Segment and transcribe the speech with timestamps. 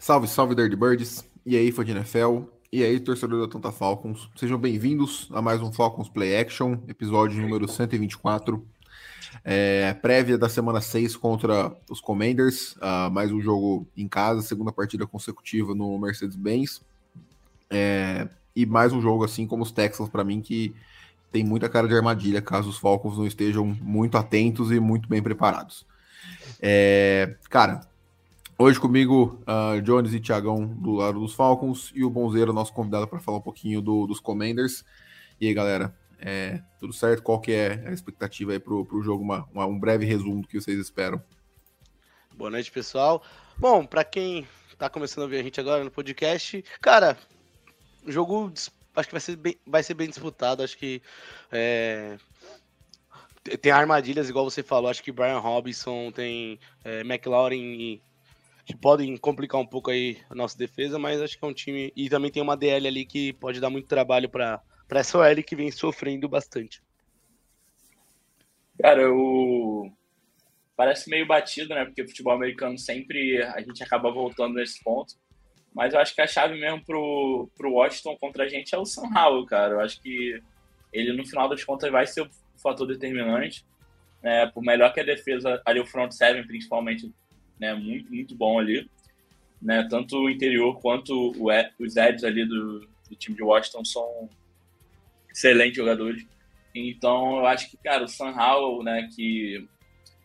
[0.00, 1.22] Salve, salve, Dirty Birds.
[1.44, 2.44] E aí, fã de NFL.
[2.72, 4.30] E aí, torcedor da Tanta Falcons.
[4.34, 8.66] Sejam bem-vindos a mais um Falcons Play Action, episódio número 124.
[9.44, 14.72] É, prévia da semana 6 contra os Commanders, uh, mais um jogo em casa, segunda
[14.72, 16.80] partida consecutiva no Mercedes-Benz.
[17.68, 20.74] É, e mais um jogo assim como os Texans, para mim, que
[21.30, 25.22] tem muita cara de armadilha, caso os Falcons não estejam muito atentos e muito bem
[25.22, 25.84] preparados.
[26.58, 27.82] É, cara,
[28.60, 33.08] hoje comigo, uh, Jones e Thiagão do lado dos Falcons e o Bonzeiro, nosso convidado
[33.08, 34.84] para falar um pouquinho do, dos Commanders.
[35.40, 37.22] E aí, galera, é, tudo certo?
[37.22, 39.24] Qual que é a expectativa aí pro, pro jogo?
[39.24, 41.22] Uma, uma, um breve resumo do que vocês esperam.
[42.36, 43.22] Boa noite, pessoal.
[43.56, 47.16] Bom, para quem tá começando a ver a gente agora no podcast, cara,
[48.06, 48.52] o jogo
[48.94, 50.62] acho que vai ser bem, vai ser bem disputado.
[50.62, 51.00] Acho que
[51.50, 52.18] é,
[53.62, 54.90] tem armadilhas, igual você falou.
[54.90, 58.09] Acho que Brian Robinson tem é, McLaurin e
[58.70, 61.92] que podem complicar um pouco aí a nossa defesa, mas acho que é um time
[61.96, 65.56] e também tem uma DL ali que pode dar muito trabalho para essa OL que
[65.56, 66.82] vem sofrendo bastante.
[68.80, 69.90] Cara, o
[70.76, 71.84] parece meio batido, né?
[71.84, 75.14] Porque futebol americano sempre a gente acaba voltando nesse ponto.
[75.74, 78.86] Mas eu acho que a chave mesmo pro, pro Washington contra a gente é o
[78.86, 79.74] Sam Howell, cara.
[79.74, 80.40] Eu acho que
[80.92, 83.64] ele, no final das contas, vai ser o fator determinante.
[84.22, 87.12] É, por melhor que a defesa, ali o front seven, principalmente,
[87.60, 88.88] né, muito, muito bom ali.
[89.60, 91.48] Né, tanto o interior quanto o,
[91.78, 94.30] os edges ali do, do time de Washington são
[95.30, 96.26] excelentes jogadores.
[96.74, 99.68] Então, eu acho que, cara, o Sam Howell, né, que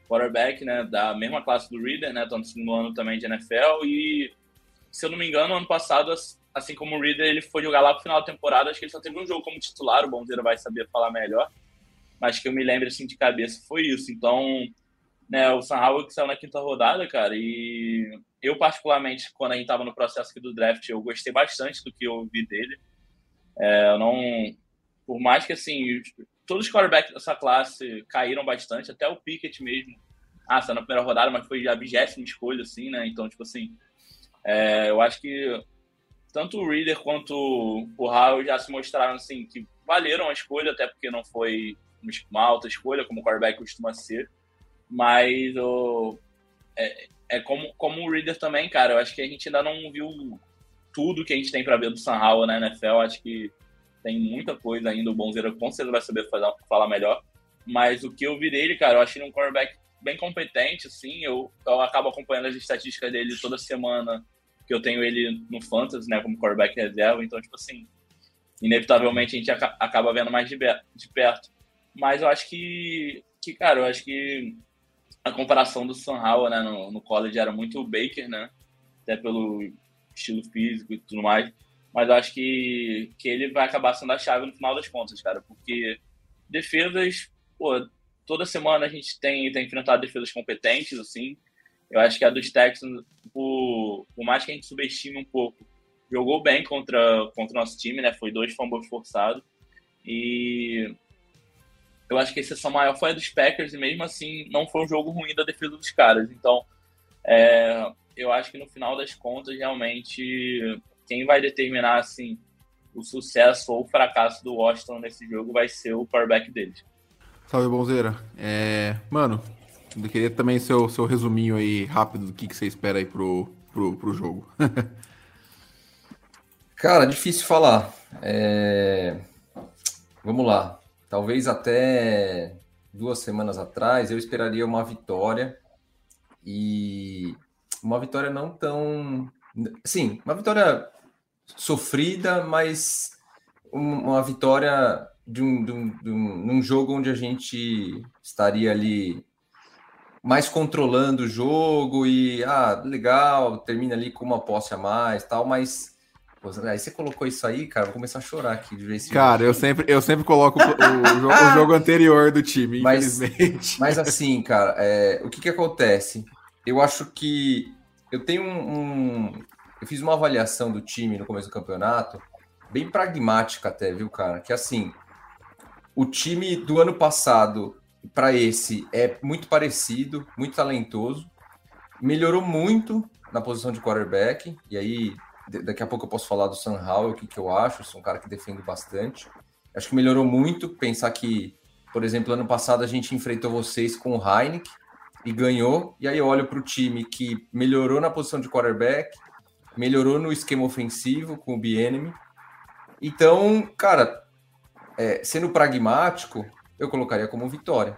[0.08, 3.84] quarterback, né, da mesma classe do Reader, né, tá no segundo ano também de NFL
[3.84, 4.32] e
[4.96, 6.14] se eu não me engano, ano passado,
[6.54, 8.92] assim como o Reader, ele foi jogar lá pro final da temporada, acho que ele
[8.92, 11.52] só teve um jogo como titular, o Bonzeiro vai saber falar melhor,
[12.22, 14.10] mas que eu me lembro, assim, de cabeça, foi isso.
[14.10, 14.66] Então,
[15.30, 19.56] né, o Sam Howell que saiu na quinta rodada, cara, e eu, particularmente, quando a
[19.56, 22.80] gente tava no processo aqui do draft, eu gostei bastante do que eu vi dele.
[23.60, 24.16] É, eu não...
[25.06, 26.02] Por mais que, assim,
[26.48, 29.96] todos os quarterbacks dessa classe caíram bastante, até o Pickett mesmo,
[30.48, 33.76] ah, saiu na primeira rodada, mas foi a vigésima escolha, assim, né, então, tipo assim
[34.46, 35.60] é, eu acho que
[36.32, 37.34] tanto o Reader quanto
[37.98, 41.76] o Howell já se mostraram assim que valeram a escolha, até porque não foi
[42.30, 44.30] uma alta escolha, como o quarterback costuma ser.
[44.90, 46.18] Mas o,
[46.78, 48.94] é, é, como, como o Reader também, cara.
[48.94, 50.40] Eu acho que a gente ainda não viu
[50.94, 53.00] tudo que a gente tem para ver do San Howell na NFL.
[53.00, 53.52] Acho que
[54.04, 55.10] tem muita coisa ainda.
[55.10, 57.22] O Bonzeiro com certeza vai saber falar, falar melhor.
[57.66, 61.24] Mas o que eu vi dele, cara, eu achei ele um quarterback bem competente, assim.
[61.24, 64.24] Eu, eu acabo acompanhando as estatísticas dele toda semana
[64.68, 67.88] que eu tenho ele no Fantasy, né, como quarterback reserva, então, tipo assim,
[68.62, 71.50] inevitavelmente a gente acaba vendo mais de, de perto.
[71.94, 74.56] Mas eu acho que, que, cara, eu acho que
[75.26, 78.50] a comparação do Sam Howell, né, no, no college era muito Baker, né,
[79.02, 79.70] até pelo
[80.16, 81.52] estilo físico e tudo mais,
[81.94, 85.42] mas acho que, que ele vai acabar sendo a chave no final das contas, cara,
[85.42, 86.00] porque
[86.50, 87.86] defesas, pô,
[88.26, 91.36] toda semana a gente tem, tem enfrentado defesas competentes, assim,
[91.90, 93.04] eu acho que a dos Texans,
[93.34, 95.66] por, por mais que a gente subestime um pouco,
[96.12, 98.14] jogou bem contra, contra o nosso time, né?
[98.14, 99.44] Foi dois fumbles forçados.
[100.06, 100.94] E
[102.10, 104.84] eu acho que a exceção maior foi a dos Packers, e mesmo assim não foi
[104.84, 106.30] um jogo ruim da defesa dos caras.
[106.32, 106.64] Então,
[107.26, 112.38] é, eu acho que no final das contas, realmente, quem vai determinar assim,
[112.94, 116.84] o sucesso ou o fracasso do Washington nesse jogo vai ser o quarterback deles.
[117.48, 118.16] Salve, Bonzeira.
[118.38, 119.42] É, mano,
[119.96, 123.50] eu queria também seu, seu resuminho aí rápido do que, que você espera aí pro,
[123.72, 124.48] pro, pro jogo.
[126.76, 127.94] Cara, difícil falar.
[128.22, 129.18] É...
[130.24, 130.80] Vamos lá.
[131.10, 132.58] Talvez até
[132.94, 135.58] duas semanas atrás eu esperaria uma vitória
[136.44, 137.36] e
[137.84, 139.32] uma vitória não tão.
[139.84, 140.90] Sim, uma vitória
[141.46, 143.12] sofrida, mas
[143.72, 149.26] uma vitória de um, de um, de um, num jogo onde a gente estaria ali
[150.24, 155.46] mais controlando o jogo e, ah, legal, termina ali com uma posse a mais tal,
[155.46, 155.95] mas
[156.64, 159.40] aí você colocou isso aí, cara, vou começar a chorar aqui de ver esse Cara,
[159.40, 159.50] jogo.
[159.50, 163.78] eu sempre, eu sempre coloco o, o, o, jogo anterior do time, mas, infelizmente.
[163.82, 166.26] Mas assim, cara, é, o que que acontece?
[166.66, 167.74] Eu acho que
[168.12, 169.44] eu tenho um, um
[169.82, 172.22] eu fiz uma avaliação do time no começo do campeonato,
[172.72, 174.40] bem pragmática até, viu, cara?
[174.40, 174.94] Que assim,
[175.96, 177.78] o time do ano passado
[178.14, 181.30] para esse é muito parecido, muito talentoso,
[182.02, 185.16] melhorou muito na posição de quarterback, e aí
[185.48, 188.00] daqui a pouco eu posso falar do Sam Howell, o que, que eu acho, sou
[188.00, 189.30] um cara que defendo bastante.
[189.76, 191.56] Acho que melhorou muito, pensar que,
[191.92, 194.72] por exemplo, ano passado a gente enfrentou vocês com o Heineken
[195.26, 199.10] e ganhou, e aí eu olho para o time que melhorou na posição de quarterback,
[199.76, 202.14] melhorou no esquema ofensivo com o Bienemy.
[203.02, 204.24] Então, cara,
[204.98, 206.46] é, sendo pragmático,
[206.80, 207.98] eu colocaria como vitória.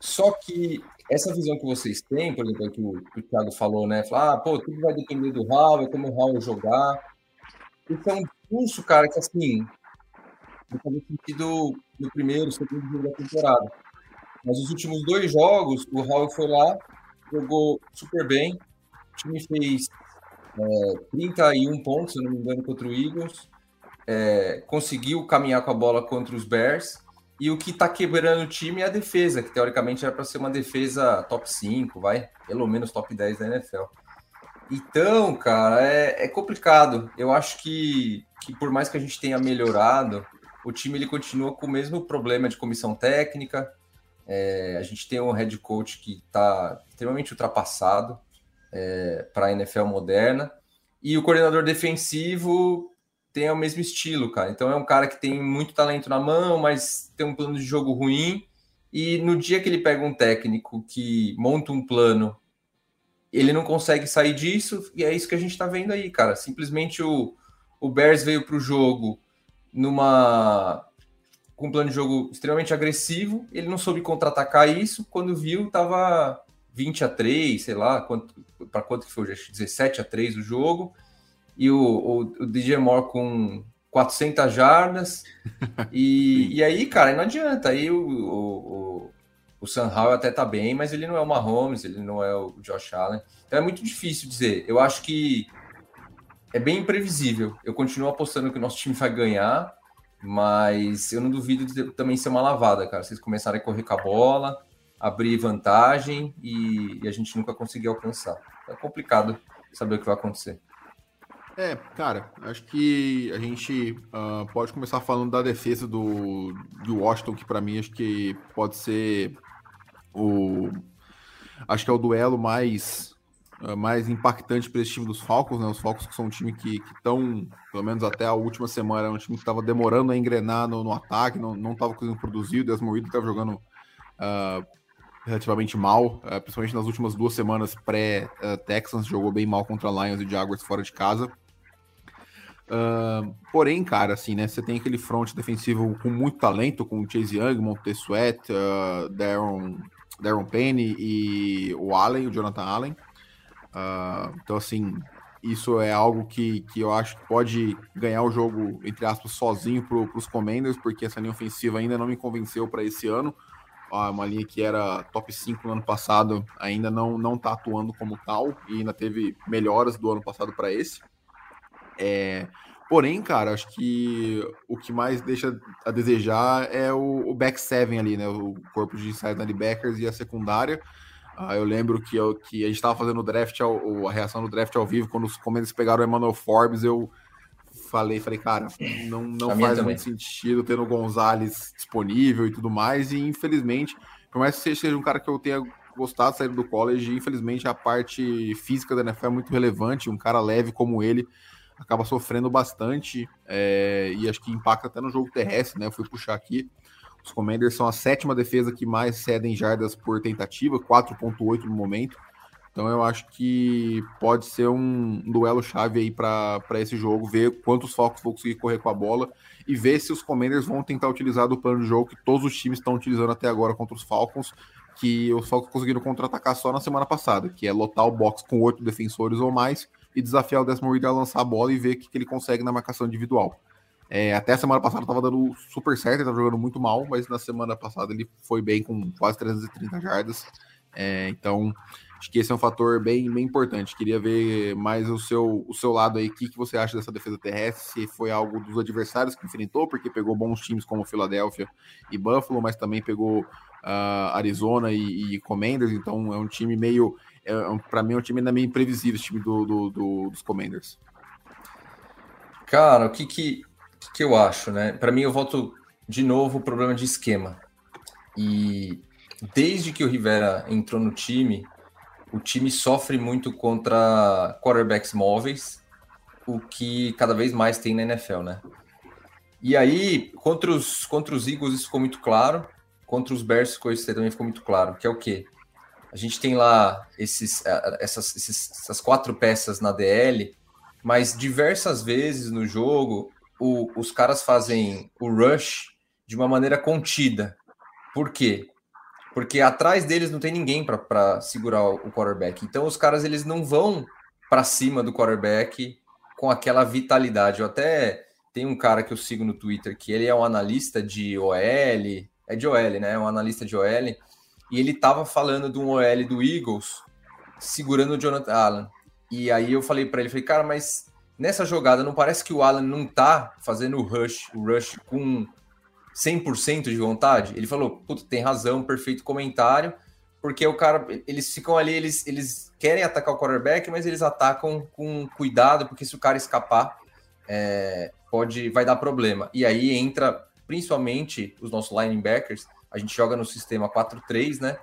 [0.00, 3.86] Só que essa visão que vocês têm, por exemplo, que o, que o Thiago falou,
[3.86, 4.02] né?
[4.04, 6.98] Falar, ah, pô, tudo vai depender do Raul, é como o Raul jogar.
[7.88, 9.66] Isso é um curso, cara, que assim,
[10.70, 13.72] não faz sentido no primeiro, segundo jogo da temporada.
[14.44, 16.78] Mas os últimos dois jogos, o Raul foi lá,
[17.30, 18.54] jogou super bem.
[18.54, 19.88] O time fez
[20.58, 23.48] é, 31 pontos, se não me engano, contra o Eagles.
[24.06, 27.03] É, conseguiu caminhar com a bola contra os Bears.
[27.40, 30.38] E o que está quebrando o time é a defesa, que teoricamente era para ser
[30.38, 33.84] uma defesa top 5, vai, pelo menos top 10 da NFL.
[34.70, 37.10] Então, cara, é, é complicado.
[37.18, 40.24] Eu acho que, que por mais que a gente tenha melhorado,
[40.64, 43.70] o time ele continua com o mesmo problema de comissão técnica.
[44.26, 48.18] É, a gente tem um head coach que está extremamente ultrapassado
[48.72, 50.50] é, para a NFL moderna.
[51.02, 52.93] E o coordenador defensivo
[53.34, 54.50] tem o mesmo estilo, cara.
[54.50, 57.64] Então é um cara que tem muito talento na mão, mas tem um plano de
[57.64, 58.46] jogo ruim.
[58.92, 62.36] E no dia que ele pega um técnico que monta um plano,
[63.32, 66.36] ele não consegue sair disso, e é isso que a gente está vendo aí, cara.
[66.36, 67.34] Simplesmente o,
[67.80, 69.18] o Bears veio para o jogo
[69.72, 70.88] numa
[71.56, 76.40] com um plano de jogo extremamente agressivo, ele não soube contra-atacar isso, quando viu tava
[76.72, 78.34] 20 a 3, sei lá, quanto
[78.70, 80.92] para quanto que foi, 17 a 3 o jogo,
[81.56, 85.24] e o, o, o DJ Moore com 400 jardas,
[85.92, 89.10] e, e aí, cara, não adianta, aí o, o,
[89.60, 92.34] o Sam Howell até tá bem, mas ele não é o Mahomes, ele não é
[92.34, 95.46] o Josh Allen, então é muito difícil dizer, eu acho que
[96.54, 97.56] é bem imprevisível.
[97.64, 99.74] Eu continuo apostando que o nosso time vai ganhar,
[100.22, 103.02] mas eu não duvido de também ser uma lavada, cara.
[103.02, 104.64] Vocês começarem a correr com a bola,
[105.00, 108.40] abrir vantagem e, e a gente nunca conseguir alcançar.
[108.68, 109.36] É complicado
[109.72, 110.60] saber o que vai acontecer.
[111.56, 116.52] É, cara, acho que a gente uh, pode começar falando da defesa do,
[116.84, 119.38] do Washington, que para mim acho que pode ser
[120.12, 120.68] o.
[121.68, 123.14] Acho que é o duelo mais
[123.62, 125.66] uh, mais impactante para esse time dos Falcons, né?
[125.66, 129.16] Os Falcons que são um time que estão, pelo menos até a última semana, um
[129.16, 132.94] time que estava demorando a engrenar no, no ataque, não estava conseguindo produzir, o Desmond
[132.94, 134.66] Ridley estava jogando uh,
[135.24, 140.62] relativamente mal, principalmente nas últimas duas semanas pré-Texans, jogou bem mal contra Lions e Jaguars
[140.62, 141.32] fora de casa.
[142.66, 144.48] Uh, porém, cara, assim, né?
[144.48, 149.08] Você tem aquele front defensivo com muito talento, com o Chase Young, Montez Sweat, uh,
[149.10, 149.78] Darren,
[150.20, 152.96] Darren Payne e o Allen, o Jonathan Allen.
[153.74, 154.94] Uh, então, assim,
[155.42, 159.82] isso é algo que, que eu acho que pode ganhar o jogo, entre aspas, sozinho
[159.82, 163.34] para os Commanders, porque essa linha ofensiva ainda não me convenceu para esse ano.
[163.92, 167.92] Uh, uma linha que era top 5 no ano passado ainda não não está atuando
[167.92, 171.00] como tal e ainda teve melhoras do ano passado para esse.
[171.98, 172.48] É,
[172.88, 177.98] porém, cara, acho que o que mais deixa a desejar é o, o back seven
[177.98, 178.28] ali, né?
[178.28, 180.80] O corpo de inside linebackers e a secundária.
[181.36, 184.42] Ah, eu lembro que, eu, que a gente estava fazendo o draft, ao, a reação
[184.42, 187.10] do draft ao vivo, quando os comentários pegaram o Emmanuel Forbes, eu
[187.90, 188.68] falei, falei, cara,
[189.08, 193.96] não, não faz muito sentido tendo o Gonzalez disponível e tudo mais, e infelizmente,
[194.30, 195.60] por mais que você seja um cara que eu tenha
[195.96, 200.18] gostado de sair do college, infelizmente a parte física da NFL é muito relevante, um
[200.18, 201.26] cara leve como ele
[201.78, 206.08] acaba sofrendo bastante, é, e acho que impacta até no jogo terrestre, né, eu fui
[206.08, 206.70] puxar aqui,
[207.24, 212.18] os Commanders são a sétima defesa que mais cedem jardas por tentativa, 4.8 no momento.
[212.70, 217.94] Então eu acho que pode ser um duelo chave aí para esse jogo, ver quantos
[217.94, 219.30] Falcons vão conseguir correr com a bola
[219.66, 222.54] e ver se os Commanders vão tentar utilizar do plano de jogo que todos os
[222.54, 224.52] times estão utilizando até agora contra os Falcons,
[224.96, 228.60] que os Falcons conseguiram contra-atacar só na semana passada, que é lotar o box com
[228.60, 231.96] oito defensores ou mais e desafiar o Desmond Reader a lançar a bola e ver
[231.96, 233.60] o que, que ele consegue na marcação individual.
[234.08, 237.38] É, até a semana passada estava dando super certo, estava jogando muito mal, mas na
[237.38, 240.46] semana passada ele foi bem com quase 330 jardas.
[240.94, 241.74] É, então,
[242.18, 243.96] acho que esse é um fator bem, bem importante.
[243.96, 247.10] Queria ver mais o seu, o seu lado aí, o que, que você acha dessa
[247.10, 251.68] defesa terrestre, se foi algo dos adversários que enfrentou, porque pegou bons times como Philadelphia
[252.10, 257.16] e Buffalo, mas também pegou uh, Arizona e, e, Commanders, então é um time meio.
[257.44, 257.52] É,
[257.90, 260.98] para mim é um time ainda meio imprevisível, esse time do, do, do, dos Commanders.
[262.66, 263.62] Cara, o que que,
[264.14, 264.92] que eu acho, né?
[264.92, 265.74] Para mim, eu volto
[266.08, 267.60] de novo o problema de esquema.
[268.36, 269.00] E
[269.54, 271.66] desde que o Rivera entrou no time,
[272.32, 275.84] o time sofre muito contra quarterbacks móveis,
[276.46, 278.60] o que cada vez mais tem na NFL, né?
[279.62, 282.66] E aí, contra os, contra os Eagles isso ficou muito claro,
[283.06, 285.46] contra os Bears isso também ficou muito claro, que é o quê?
[286.14, 287.64] A gente tem lá esses,
[287.98, 290.56] essas, esses, essas quatro peças na DL,
[291.02, 295.88] mas diversas vezes no jogo o, os caras fazem o rush
[296.24, 297.56] de uma maneira contida.
[298.14, 298.68] Por quê?
[299.34, 302.64] Porque atrás deles não tem ninguém para segurar o quarterback.
[302.64, 304.06] Então os caras eles não vão
[304.48, 305.98] para cima do quarterback
[306.38, 307.58] com aquela vitalidade.
[307.58, 311.02] Eu até tenho um cara que eu sigo no Twitter que ele é um analista
[311.02, 313.14] de OL, é de OL, né?
[313.14, 314.14] É um analista de OL,
[314.74, 317.00] e ele tava falando de um OL do Eagles
[317.60, 318.88] segurando o Jonathan Allen.
[319.30, 321.06] E aí eu falei para ele, falei, cara, mas
[321.38, 325.46] nessa jogada não parece que o Allen não tá fazendo o rush, o rush com
[326.12, 327.54] 100% de vontade?
[327.56, 329.92] Ele falou, puta, tem razão, perfeito comentário,
[330.42, 334.88] porque o cara, eles ficam ali, eles, eles querem atacar o quarterback, mas eles atacam
[334.90, 336.98] com cuidado, porque se o cara escapar,
[337.46, 339.48] é, pode, vai dar problema.
[339.54, 344.78] E aí entra, principalmente, os nossos linebackers, a gente joga no sistema 4-3, né?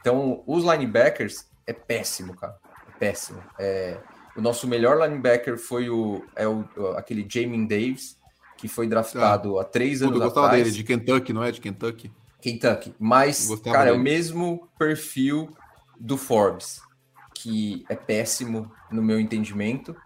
[0.00, 2.58] Então, os linebackers é péssimo, cara.
[2.86, 3.42] É péssimo.
[3.58, 3.98] É,
[4.36, 8.18] o nosso melhor linebacker foi o, é o aquele Jamin Davis,
[8.58, 10.36] que foi draftado ah, há três anos atrás.
[10.36, 11.50] Eu gostava dele, de Kentucky, não é?
[11.50, 12.12] De Kentucky.
[12.40, 12.94] Kentucky.
[12.98, 13.96] Mas, cara, dele.
[13.96, 15.56] é o mesmo perfil
[15.98, 16.82] do Forbes,
[17.34, 19.96] que é péssimo no meu entendimento,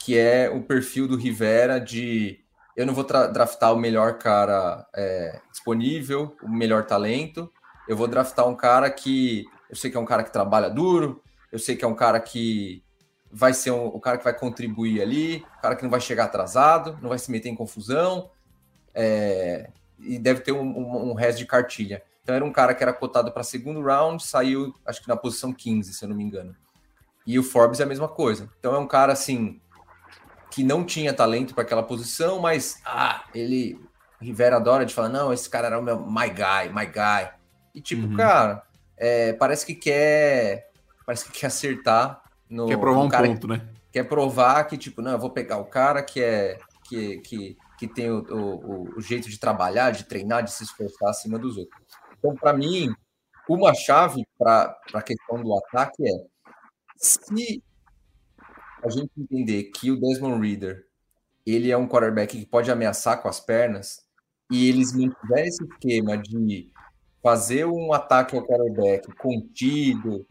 [0.00, 2.41] que é o perfil do Rivera de
[2.76, 7.50] eu não vou draftar o melhor cara é, disponível, o melhor talento,
[7.88, 11.22] eu vou draftar um cara que eu sei que é um cara que trabalha duro,
[11.50, 12.82] eu sei que é um cara que
[13.30, 16.24] vai ser um, o cara que vai contribuir ali, o cara que não vai chegar
[16.24, 18.30] atrasado, não vai se meter em confusão,
[18.94, 22.02] é, e deve ter um, um, um, resto de cartilha.
[22.22, 25.52] Então era um cara que era cotado para segundo round, saiu acho que na posição
[25.52, 26.54] 15, se eu não me engano.
[27.26, 28.50] E o Forbes é a mesma coisa.
[28.58, 29.60] Então é um cara assim
[30.52, 33.80] que não tinha talento para aquela posição, mas ah, ele
[34.20, 37.28] Rivera adora de falar, não, esse cara era o meu my guy, my guy.
[37.74, 38.16] E tipo, uhum.
[38.16, 38.62] cara,
[38.96, 40.70] é, parece que quer
[41.04, 43.66] parece que quer acertar no, quer provar um cara, ponto, né?
[43.90, 47.88] Quer provar que, tipo, não, eu vou pegar o cara que é que, que, que
[47.88, 51.82] tem o, o, o jeito de trabalhar, de treinar, de se esforçar acima dos outros.
[52.18, 52.94] Então, para mim,
[53.48, 56.26] uma chave para a questão do ataque é
[56.96, 57.62] se
[58.82, 60.86] a gente entender que o Desmond Reader
[61.46, 64.02] ele é um quarterback que pode ameaçar com as pernas
[64.50, 66.70] e eles mantiverem esse esquema de
[67.22, 70.26] fazer um ataque ao quarterback contido,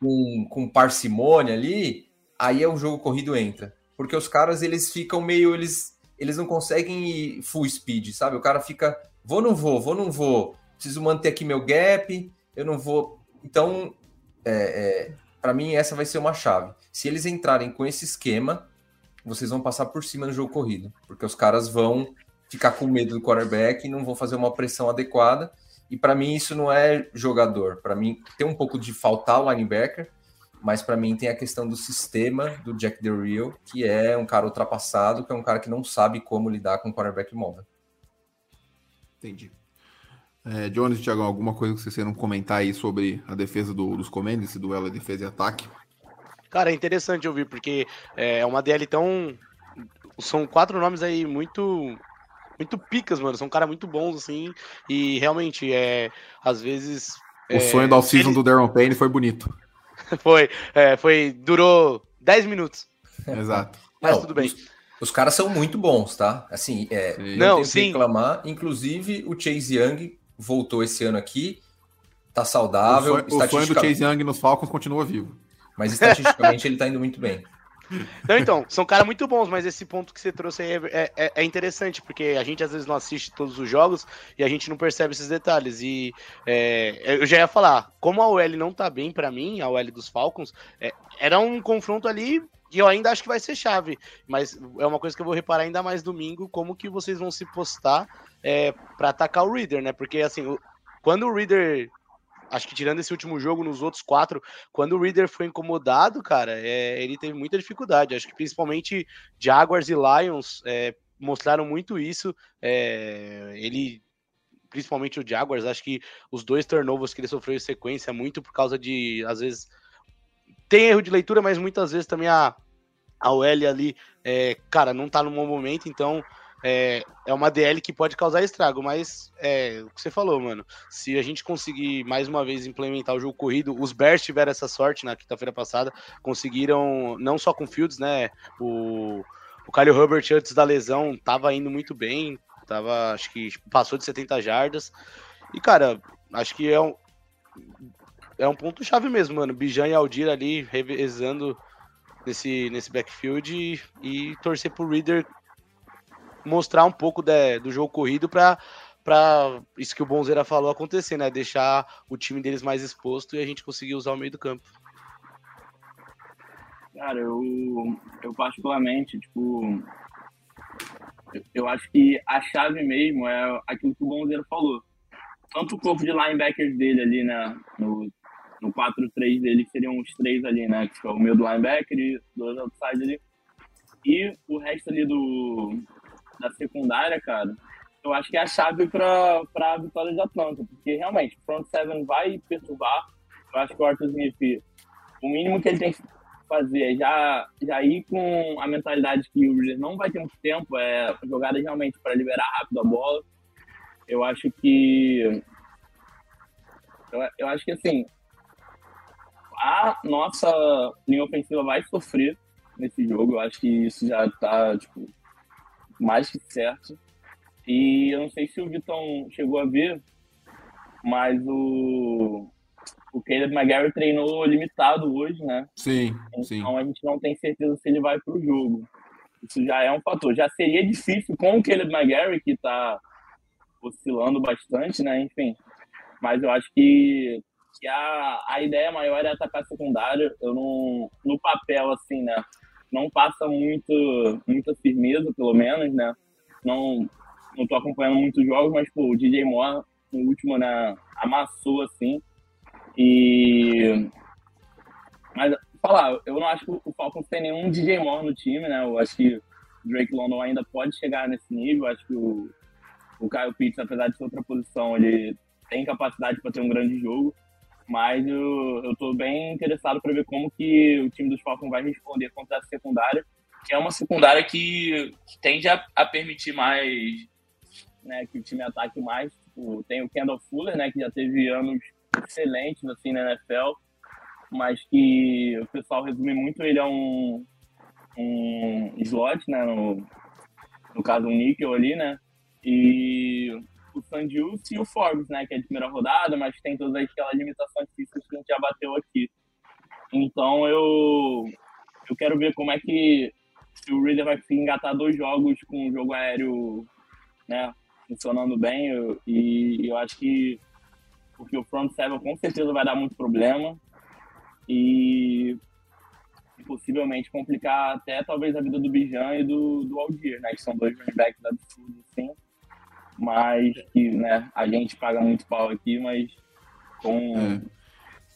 [0.00, 2.08] com, com parcimônia ali,
[2.38, 3.74] aí é o jogo corrido entra.
[3.96, 8.36] Porque os caras, eles ficam meio, eles, eles não conseguem ir full speed, sabe?
[8.36, 12.64] O cara fica, vou, não vou, vou, não vou, preciso manter aqui meu gap, eu
[12.64, 13.20] não vou.
[13.42, 13.94] Então,
[14.44, 16.72] é, é, para mim, essa vai ser uma chave.
[16.96, 18.70] Se eles entrarem com esse esquema,
[19.22, 22.14] vocês vão passar por cima no jogo corrido, porque os caras vão
[22.48, 25.52] ficar com medo do quarterback e não vão fazer uma pressão adequada.
[25.90, 27.82] E para mim isso não é jogador.
[27.82, 30.10] Para mim tem um pouco de faltar o linebacker,
[30.62, 34.24] mas para mim tem a questão do sistema do Jack Del Rio, que é um
[34.24, 37.66] cara ultrapassado, que é um cara que não sabe como lidar com o quarterback móvel.
[39.18, 39.52] Entendi.
[40.46, 44.08] É, Jones, Thiago, alguma coisa que vocês queiram comentar aí sobre a defesa do, dos
[44.08, 45.68] Commanders, esse duelo de defesa e ataque?
[46.50, 47.86] Cara, é interessante ouvir, porque
[48.16, 49.36] é uma DL tão.
[50.18, 51.98] São quatro nomes aí muito
[52.58, 53.36] muito picas, mano.
[53.36, 54.52] São caras muito bons, assim.
[54.88, 56.10] E realmente, é.
[56.42, 57.14] Às vezes.
[57.50, 58.34] O é, sonho da off-season ele...
[58.34, 59.52] do Darren Payne foi bonito.
[60.20, 61.32] foi, é, foi.
[61.38, 62.88] Durou 10 minutos.
[63.26, 63.78] Exato.
[64.00, 64.46] Mas não, tudo bem.
[64.46, 64.56] Os,
[65.00, 66.46] os, caras são muito bons, tá?
[66.50, 67.36] Assim, é, sim.
[67.36, 67.86] não, sim.
[67.86, 68.42] reclamar.
[68.44, 71.60] Inclusive, o Chase Young voltou esse ano aqui.
[72.32, 73.14] Tá saudável.
[73.14, 75.36] O sonho, o sonho do Chase Young nos Falcons continua vivo.
[75.76, 77.44] Mas estatisticamente ele tá indo muito bem.
[78.28, 81.32] Não, então, são caras muito bons, mas esse ponto que você trouxe aí é, é,
[81.36, 84.06] é, interessante, porque a gente às vezes não assiste todos os jogos
[84.36, 85.80] e a gente não percebe esses detalhes.
[85.80, 86.12] E
[86.44, 89.90] é, eu já ia falar, como a OL não tá bem para mim, a OL
[89.92, 93.96] dos Falcons, é, era um confronto ali que eu ainda acho que vai ser chave,
[94.26, 97.30] mas é uma coisa que eu vou reparar ainda mais domingo, como que vocês vão
[97.30, 98.08] se postar
[98.42, 99.92] é, para atacar o Reader, né?
[99.92, 100.58] Porque assim,
[101.00, 101.88] quando o Reader
[102.50, 106.52] acho que tirando esse último jogo, nos outros quatro, quando o Reader foi incomodado, cara,
[106.58, 108.14] é, ele teve muita dificuldade.
[108.14, 109.06] Acho que principalmente
[109.38, 112.34] Jaguars e Lions é, mostraram muito isso.
[112.60, 114.02] É, ele,
[114.70, 116.00] principalmente o Jaguars, acho que
[116.30, 119.68] os dois turnovers que ele sofreu em sequência, muito por causa de, às vezes,
[120.68, 122.54] tem erro de leitura, mas muitas vezes também a
[123.18, 126.22] A OL ali, é, cara, não tá no bom momento, então
[126.64, 130.64] é, é uma DL que pode causar estrago, mas é o que você falou, mano.
[130.90, 134.68] Se a gente conseguir mais uma vez implementar o jogo corrido, os Bears tiveram essa
[134.68, 138.30] sorte na quinta-feira passada, conseguiram, não só com Fields, né?
[138.58, 139.22] O,
[139.66, 144.04] o Kyle Herbert antes da lesão tava indo muito bem, tava, acho que passou de
[144.04, 144.92] 70 jardas.
[145.52, 146.00] E, cara,
[146.32, 146.94] acho que é um,
[148.38, 149.54] é um ponto-chave mesmo, mano.
[149.54, 151.56] Bijan e Aldir ali revezando
[152.26, 155.24] nesse, nesse backfield e, e torcer pro Reader
[156.46, 158.58] mostrar um pouco de, do jogo corrido para
[159.04, 161.30] para isso que o Bonzeira falou acontecer, né?
[161.30, 164.66] Deixar o time deles mais exposto e a gente conseguir usar o meio do campo.
[166.92, 167.40] Cara, eu,
[168.20, 169.80] eu particularmente, tipo,
[171.54, 174.82] eu acho que a chave mesmo é aquilo que o Bonzeira falou.
[175.54, 177.56] Tanto o corpo de linebackers dele ali, né?
[177.78, 178.10] No,
[178.60, 180.88] no 4-3 dele seriam os três ali, né?
[180.88, 183.20] Que é o meio do linebacker e dois outside ali.
[184.04, 185.80] E o resto ali do,
[186.40, 187.54] da secundária, cara,
[188.04, 191.66] eu acho que é a chave para a vitória de Atlanta, porque realmente o front
[191.66, 193.08] seven vai perturbar.
[193.52, 194.62] Eu acho que o Arthur Smith,
[195.22, 196.02] o mínimo que ele tem que
[196.48, 200.36] fazer é já, já ir com a mentalidade que o Reader não vai ter muito
[200.42, 203.22] tempo, é jogada realmente para liberar rápido a bola.
[204.06, 205.42] Eu acho que.
[207.12, 208.06] Eu, eu acho que assim.
[209.58, 210.48] A nossa
[211.08, 212.38] linha ofensiva vai sofrer
[212.78, 213.34] nesse jogo.
[213.34, 215.08] Eu acho que isso já está tipo,
[216.00, 216.98] mais que certo.
[217.66, 220.00] E eu não sei se o Vitão chegou a ver,
[221.02, 222.48] mas o,
[223.12, 225.68] o Caleb McGarry treinou limitado hoje, né?
[225.74, 226.62] Sim, então, sim.
[226.76, 228.88] a gente não tem certeza se ele vai para o jogo.
[229.42, 230.34] Isso já é um fator.
[230.34, 233.00] Já seria difícil com o Caleb McGarry, que está
[233.82, 235.20] oscilando bastante, né?
[235.20, 235.54] Enfim.
[236.20, 237.42] Mas eu acho que,
[237.80, 240.34] que a, a ideia maior é atacar secundário.
[240.40, 242.42] Eu não, no papel, assim, né?
[242.96, 246.14] Não passa muito, muita firmeza, pelo menos, né?
[246.64, 247.08] Não,
[247.56, 252.22] não tô acompanhando muitos jogos, mas, pô, o DJ Moore, no último, né, amassou, assim.
[252.96, 254.08] E...
[255.34, 258.82] Mas, falar, eu não acho que o Falcons tem nenhum DJ Moore no time, né?
[258.82, 259.42] Eu acho que o
[259.84, 261.84] Drake London ainda pode chegar nesse nível.
[261.84, 262.48] Eu acho que o,
[263.20, 265.36] o Kyle Pitts, apesar de ser outra posição, ele
[265.68, 267.34] tem capacidade para ter um grande jogo.
[267.88, 271.82] Mas eu, eu tô bem interessado para ver como que o time dos Falcons vai
[271.82, 273.24] responder contra a secundária,
[273.64, 277.28] que é uma secundária que, que tende a, a, permitir mais,
[278.02, 279.32] né, que o time ataque mais.
[279.34, 281.78] Tipo, tem o Kendall Fuller, né, que já teve anos
[282.24, 283.72] excelentes assim na NFL,
[284.50, 287.44] mas que o pessoal resume muito ele a um,
[288.18, 290.06] um slot, né, no,
[290.94, 292.18] no caso um níquel ali, né,
[292.64, 293.56] e
[293.98, 295.46] o Sandius e o Forbes, né?
[295.46, 298.58] Que é de primeira rodada, mas tem todas aquelas limitações físicas que a gente já
[298.58, 299.30] bateu aqui.
[300.12, 301.44] Então eu,
[302.08, 303.32] eu quero ver como é que
[303.74, 306.86] se o Reader vai conseguir engatar dois jogos com o jogo aéreo
[307.48, 307.72] né,
[308.08, 308.88] funcionando bem.
[308.88, 310.60] Eu, e eu acho que
[311.36, 313.78] porque o front seven com certeza vai dar muito problema.
[314.68, 315.56] E
[316.66, 320.50] possivelmente complicar até talvez a vida do Bijan e do, do Aldir, né?
[320.50, 322.30] Que são dois running backs absurdos, assim
[323.18, 326.30] mas que né, a gente paga muito pau aqui, mas
[327.02, 327.60] com, é.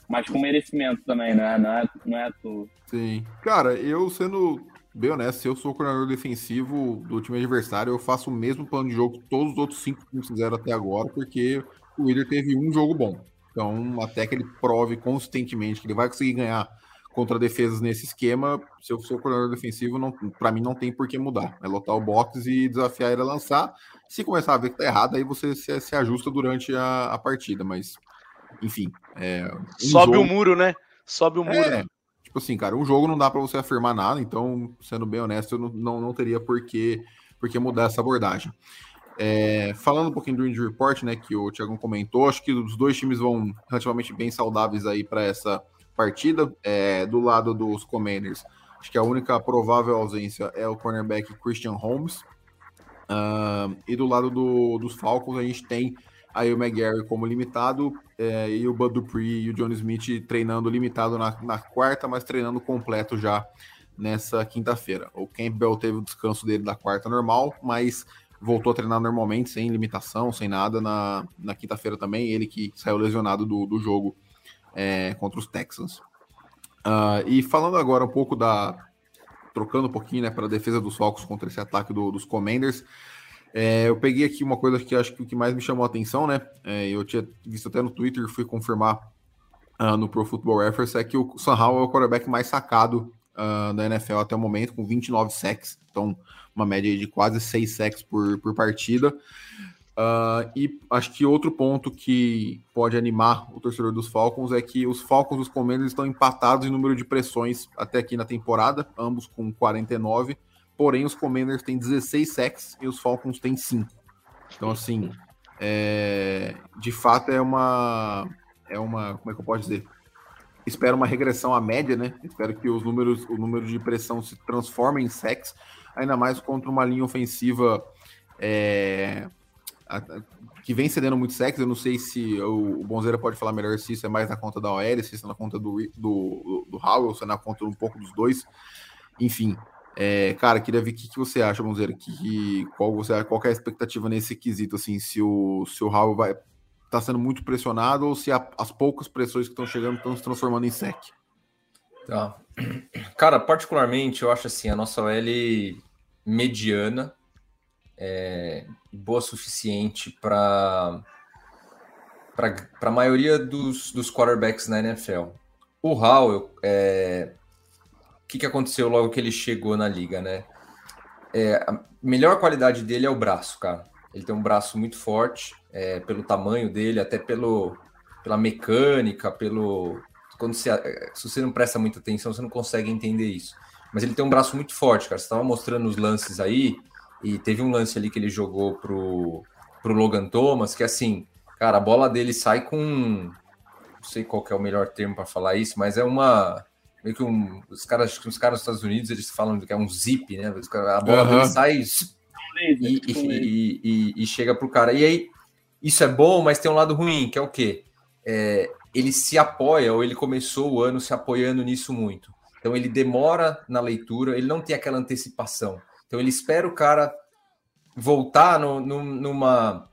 [0.08, 1.58] mas com merecimento também, né?
[1.58, 2.66] Não é, não é à toa.
[2.86, 3.24] Sim.
[3.42, 7.98] Cara, eu sendo bem honesto, se eu sou o coordenador defensivo do time adversário, eu
[7.98, 11.08] faço o mesmo plano de jogo que todos os outros cinco que fizeram até agora,
[11.08, 11.62] porque
[11.96, 13.20] o Willer teve um jogo bom.
[13.50, 16.68] Então, até que ele prove consistentemente que ele vai conseguir ganhar
[17.12, 21.08] contra defesas nesse esquema, se eu sou coordenador defensivo, não, para mim não tem por
[21.08, 21.58] que mudar.
[21.62, 23.74] É lotar o box e desafiar ele a lançar.
[24.10, 27.16] Se começar a ver que tá errado, aí você se, se ajusta durante a, a,
[27.16, 27.96] partida, mas
[28.60, 28.90] enfim.
[29.14, 30.24] É, um Sobe jogo...
[30.24, 30.74] o muro, né?
[31.06, 31.56] Sobe o muro.
[31.56, 31.84] É,
[32.20, 35.54] tipo assim, cara, um jogo não dá para você afirmar nada, então, sendo bem honesto,
[35.54, 37.00] eu não, não, não teria por que,
[37.38, 38.52] por que mudar essa abordagem.
[39.16, 42.76] É, falando um pouquinho do injury report, né, que o Thiago comentou, acho que os
[42.76, 45.62] dois times vão relativamente bem saudáveis aí para essa
[45.96, 46.52] partida.
[46.64, 48.42] É, do lado dos Commanders,
[48.80, 52.24] acho que a única provável ausência é o cornerback Christian Holmes.
[53.10, 55.96] Uh, e do lado do, dos Falcons, a gente tem
[56.32, 60.70] aí o McGarry como limitado é, e o Bud Dupree e o John Smith treinando
[60.70, 63.44] limitado na, na quarta, mas treinando completo já
[63.98, 65.10] nessa quinta-feira.
[65.12, 68.06] O Campbell teve o descanso dele da quarta normal, mas
[68.40, 72.28] voltou a treinar normalmente, sem limitação, sem nada na, na quinta-feira também.
[72.28, 74.16] Ele que saiu lesionado do, do jogo
[74.74, 75.98] é, contra os Texans.
[76.86, 78.86] Uh, e falando agora um pouco da.
[79.60, 82.82] Trocando um pouquinho né, para a defesa dos Falcons contra esse ataque do, dos Commanders.
[83.52, 85.86] É, eu peguei aqui uma coisa que acho que o que mais me chamou a
[85.86, 86.40] atenção, né?
[86.64, 88.98] É, eu tinha visto até no Twitter, fui confirmar
[89.78, 93.12] uh, no Pro Football Reference, é que o Sam Howell é o quarterback mais sacado
[93.34, 95.78] uh, da NFL até o momento, com 29 sacks.
[95.90, 96.16] Então,
[96.56, 99.12] uma média de quase 6 sacks por, por partida.
[100.00, 104.86] Uh, e acho que outro ponto que pode animar o torcedor dos Falcons é que
[104.86, 108.88] os Falcons e os Commanders estão empatados em número de pressões até aqui na temporada,
[108.96, 110.38] ambos com 49.
[110.74, 113.90] Porém, os Commanders têm 16 sacks e os Falcons têm 5.
[114.56, 115.10] Então, assim,
[115.60, 118.26] é, de fato é uma.
[118.70, 119.18] É uma.
[119.18, 119.84] Como é que eu posso dizer?
[120.64, 122.14] Espero uma regressão à média, né?
[122.24, 125.54] Espero que os números, o número de pressão se transforme em sacks,
[125.94, 127.84] ainda mais contra uma linha ofensiva.
[128.38, 129.28] É,
[130.62, 131.62] que vem cedendo muito sexo.
[131.62, 134.60] Eu não sei se o, Bonzeira pode falar melhor se isso é mais na conta
[134.60, 137.64] da OL, se isso é na conta do, do, do Howell, se é na conta
[137.64, 138.44] um pouco dos dois.
[139.18, 139.56] Enfim,
[139.96, 143.48] é, cara, queria ver o que, que você acha, Bonzeira, que, qual, você, qual é
[143.48, 146.34] a expectativa nesse quesito, assim, se o, se o Howell vai
[146.90, 150.22] tá sendo muito pressionado ou se a, as poucas pressões que estão chegando estão se
[150.22, 150.96] transformando em sec.
[152.06, 152.36] Tá.
[153.16, 155.80] Cara, particularmente, eu acho assim, a nossa OL
[156.26, 157.14] mediana,
[158.00, 161.04] é, boa o suficiente para
[162.80, 165.26] a maioria dos, dos quarterbacks na NFL.
[165.82, 167.34] O Howell, é,
[168.24, 170.44] o que, que aconteceu logo que ele chegou na liga, né?
[171.34, 173.84] É, a melhor qualidade dele é o braço, cara.
[174.14, 177.76] Ele tem um braço muito forte, é, pelo tamanho dele, até pelo,
[178.24, 180.00] pela mecânica, pelo.
[180.38, 180.70] Quando você,
[181.14, 183.54] se você não presta muita atenção, você não consegue entender isso.
[183.92, 185.18] Mas ele tem um braço muito forte, cara.
[185.18, 186.76] Você estava mostrando os lances aí.
[187.22, 189.42] E teve um lance ali que ele jogou pro,
[189.82, 191.26] pro Logan Thomas, que assim,
[191.58, 192.78] cara, a bola dele sai com.
[192.78, 196.64] Não sei qual é o melhor termo para falar isso, mas é uma.
[197.04, 197.62] Meio que um.
[197.68, 200.48] Os caras, os caras dos Estados Unidos, eles falam que é um zip, né?
[200.48, 201.30] A bola uhum.
[201.30, 201.82] dele sai
[202.60, 204.92] e, e, e, e, chega pro cara.
[204.92, 205.28] E aí,
[205.82, 207.84] isso é bom, mas tem um lado ruim, que é o quê?
[208.24, 212.32] É, ele se apoia, ou ele começou o ano se apoiando nisso muito.
[212.58, 215.80] Então ele demora na leitura, ele não tem aquela antecipação.
[216.10, 217.14] Então ele espera o cara
[217.96, 219.88] voltar no, no, numa,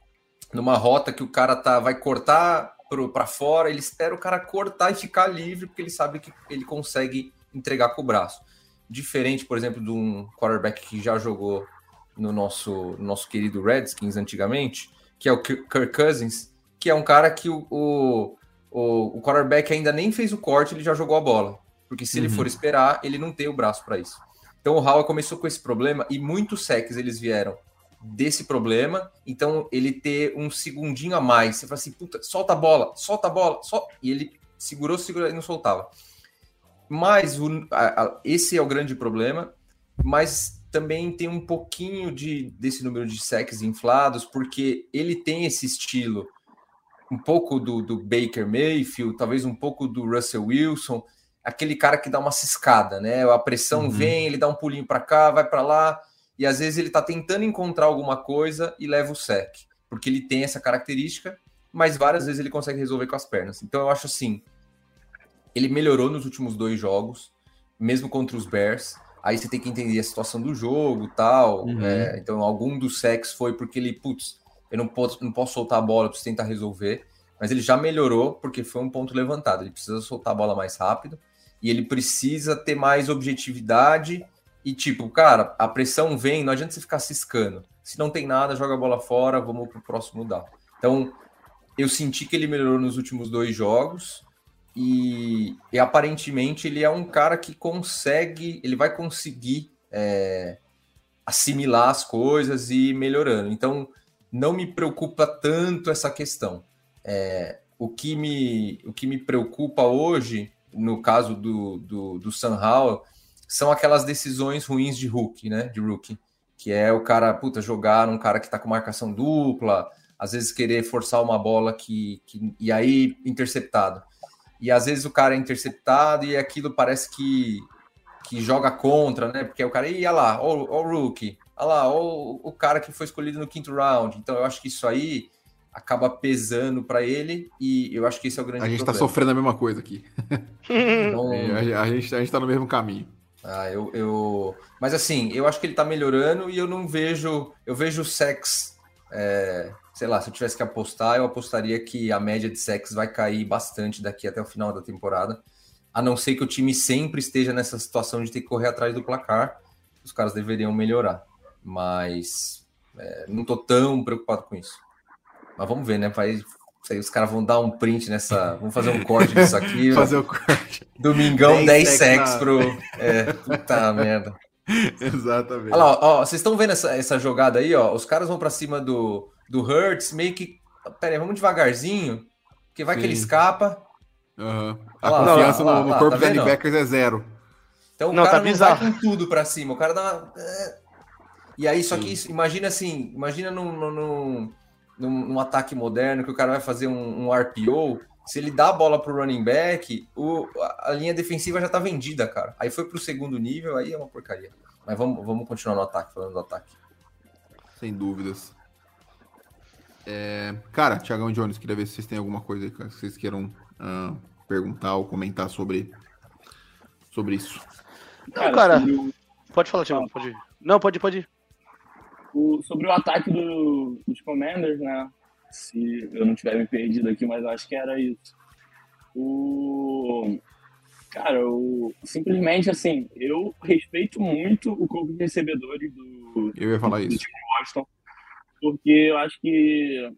[0.51, 2.75] numa rota que o cara tá, vai cortar
[3.13, 6.65] para fora, ele espera o cara cortar e ficar livre, porque ele sabe que ele
[6.65, 8.41] consegue entregar com o braço.
[8.89, 11.67] Diferente, por exemplo, de um quarterback que já jogou
[12.17, 17.29] no nosso, nosso querido Redskins antigamente, que é o Kirk Cousins, que é um cara
[17.29, 18.37] que o, o,
[18.71, 21.59] o, quarterback ainda nem fez o corte, ele já jogou a bola.
[21.87, 22.25] Porque se uhum.
[22.25, 24.17] ele for esperar, ele não tem o braço para isso.
[24.61, 27.57] Então o Howard começou com esse problema e muitos sacks eles vieram
[28.01, 29.11] desse problema.
[29.25, 33.27] Então ele ter um segundinho a mais, você fala assim, puta, solta a bola, solta
[33.27, 33.87] a bola, sol...
[34.01, 35.89] e ele segurou, segurou e não soltava.
[36.89, 39.53] Mas o, a, a, esse é o grande problema,
[40.03, 45.65] mas também tem um pouquinho de, desse número de sacks inflados, porque ele tem esse
[45.65, 46.27] estilo
[47.11, 51.03] um pouco do, do Baker Mayfield, talvez um pouco do Russell Wilson,
[51.47, 53.23] aquele cara que dá uma ciscada, né?
[53.23, 53.89] A pressão uhum.
[53.89, 56.01] vem, ele dá um pulinho para cá, vai para lá,
[56.37, 59.55] e às vezes ele tá tentando encontrar alguma coisa e leva o sec,
[59.89, 61.37] porque ele tem essa característica,
[61.71, 63.63] mas várias vezes ele consegue resolver com as pernas.
[63.63, 64.43] Então eu acho assim,
[65.55, 67.31] ele melhorou nos últimos dois jogos,
[67.79, 68.95] mesmo contra os Bears.
[69.23, 71.65] Aí você tem que entender a situação do jogo, tal.
[71.65, 71.81] Uhum.
[71.81, 75.79] É, então algum dos secs foi porque ele, putz, eu não posso, não posso soltar
[75.79, 77.05] a bola, preciso tentar resolver.
[77.39, 79.63] Mas ele já melhorou porque foi um ponto levantado.
[79.63, 81.17] Ele precisa soltar a bola mais rápido
[81.61, 84.25] e ele precisa ter mais objetividade
[84.63, 87.63] e tipo, cara, a pressão vem, não adianta você ficar ciscando.
[87.83, 90.43] Se não tem nada, joga a bola fora, vamos pro próximo dar.
[90.77, 91.13] Então,
[91.77, 94.25] eu senti que ele melhorou nos últimos dois jogos
[94.75, 100.57] e, e aparentemente ele é um cara que consegue, ele vai conseguir é,
[101.25, 103.49] assimilar as coisas e ir melhorando.
[103.51, 103.87] Então,
[104.31, 106.65] não me preocupa tanto essa questão.
[107.03, 112.59] É, o, que me, o que me preocupa hoje no caso do, do, do Sam
[112.59, 113.01] Howell,
[113.47, 115.63] são aquelas decisões ruins de Hulk, né?
[115.69, 116.19] De rookie.
[116.57, 120.51] Que é o cara, puta, jogar um cara que tá com marcação dupla, às vezes
[120.51, 122.55] querer forçar uma bola que, que.
[122.59, 124.01] E aí, interceptado.
[124.59, 127.59] E às vezes o cara é interceptado e aquilo parece que,
[128.27, 129.43] que joga contra, né?
[129.43, 132.91] Porque o cara, ia lá, ó, ó o rookie, olha lá, ó o cara que
[132.91, 134.17] foi escolhido no quinto round.
[134.17, 135.29] Então eu acho que isso aí
[135.77, 138.95] acaba pesando para ele e eu acho que esse é o grande A gente está
[138.95, 140.03] sofrendo a mesma coisa aqui.
[140.69, 141.31] Então...
[141.31, 143.07] a, a, gente, a gente tá no mesmo caminho.
[143.41, 144.53] Ah, eu, eu...
[144.81, 147.53] Mas assim, eu acho que ele está melhorando e eu não vejo.
[147.65, 148.77] Eu vejo o sex.
[149.09, 149.71] É...
[149.93, 153.07] Sei lá, se eu tivesse que apostar, eu apostaria que a média de sex vai
[153.07, 155.41] cair bastante daqui até o final da temporada.
[155.93, 158.93] A não ser que o time sempre esteja nessa situação de ter que correr atrás
[158.93, 159.61] do placar.
[160.03, 161.23] Os caras deveriam melhorar.
[161.63, 164.85] Mas é, não estou tão preocupado com isso.
[165.57, 166.09] Mas vamos ver, né?
[166.09, 166.39] Vai,
[166.89, 168.55] Aí os caras vão dar um print nessa.
[168.55, 169.91] Vamos fazer um corte disso aqui.
[169.93, 170.87] fazer o corte.
[170.97, 172.59] Domingão 10 sacks pro.
[172.97, 174.33] É, puta merda.
[174.99, 175.73] Exatamente.
[175.73, 177.93] Olha lá, ó, vocês estão vendo essa, essa jogada aí, ó?
[177.93, 180.59] Os caras vão para cima do, do Hurts, meio que.
[180.99, 182.25] Pera aí, vamos devagarzinho,
[182.69, 183.01] porque vai Sim.
[183.01, 183.81] que ele escapa.
[184.37, 184.77] Uhum.
[185.01, 187.25] A Olha lá, confiança lá, no, no lá, corpo tá dos linebackers é zero.
[187.95, 190.33] Então Não, o cara tá não vai com tudo para cima, o cara dá uma.
[190.37, 190.87] é.
[191.57, 192.01] E aí, só Sim.
[192.01, 194.53] que isso, imagina assim, imagina num, num,
[194.97, 197.99] num, num- ataque moderno que o cara vai fazer um, um RPO.
[198.25, 200.47] Se ele dá a bola pro running back, o,
[200.83, 202.55] a, linha defensiva já tá vendida, cara.
[202.59, 204.51] Aí foi pro segundo nível, aí é uma porcaria.
[204.85, 206.73] Mas vamos, vamos continuar no ataque, falando do ataque.
[207.79, 208.53] Sem dúvidas.
[210.05, 213.17] É, cara, Thiagão Jones, queria ver se vocês têm alguma coisa aí cara, que vocês
[213.17, 214.13] queiram ah,
[214.47, 215.93] perguntar ou comentar sobre,
[217.11, 217.59] sobre isso.
[218.33, 219.13] Não, cara, o-
[219.53, 220.37] pode falar, Thiago, pode ir.
[220.61, 221.29] Não, pode ir, pode ir.
[222.37, 225.09] O- sobre o ataque do- dos Commanders, né?
[225.51, 228.35] Se eu não tiver me perdido aqui, mas eu acho que era isso.
[229.15, 230.37] O.
[231.11, 236.99] Cara, o, simplesmente assim, eu respeito muito o corpo de recebedores do, Eu ia falar
[236.99, 237.17] do isso.
[237.19, 237.25] de
[237.59, 237.87] Washington,
[238.61, 240.11] porque eu acho que,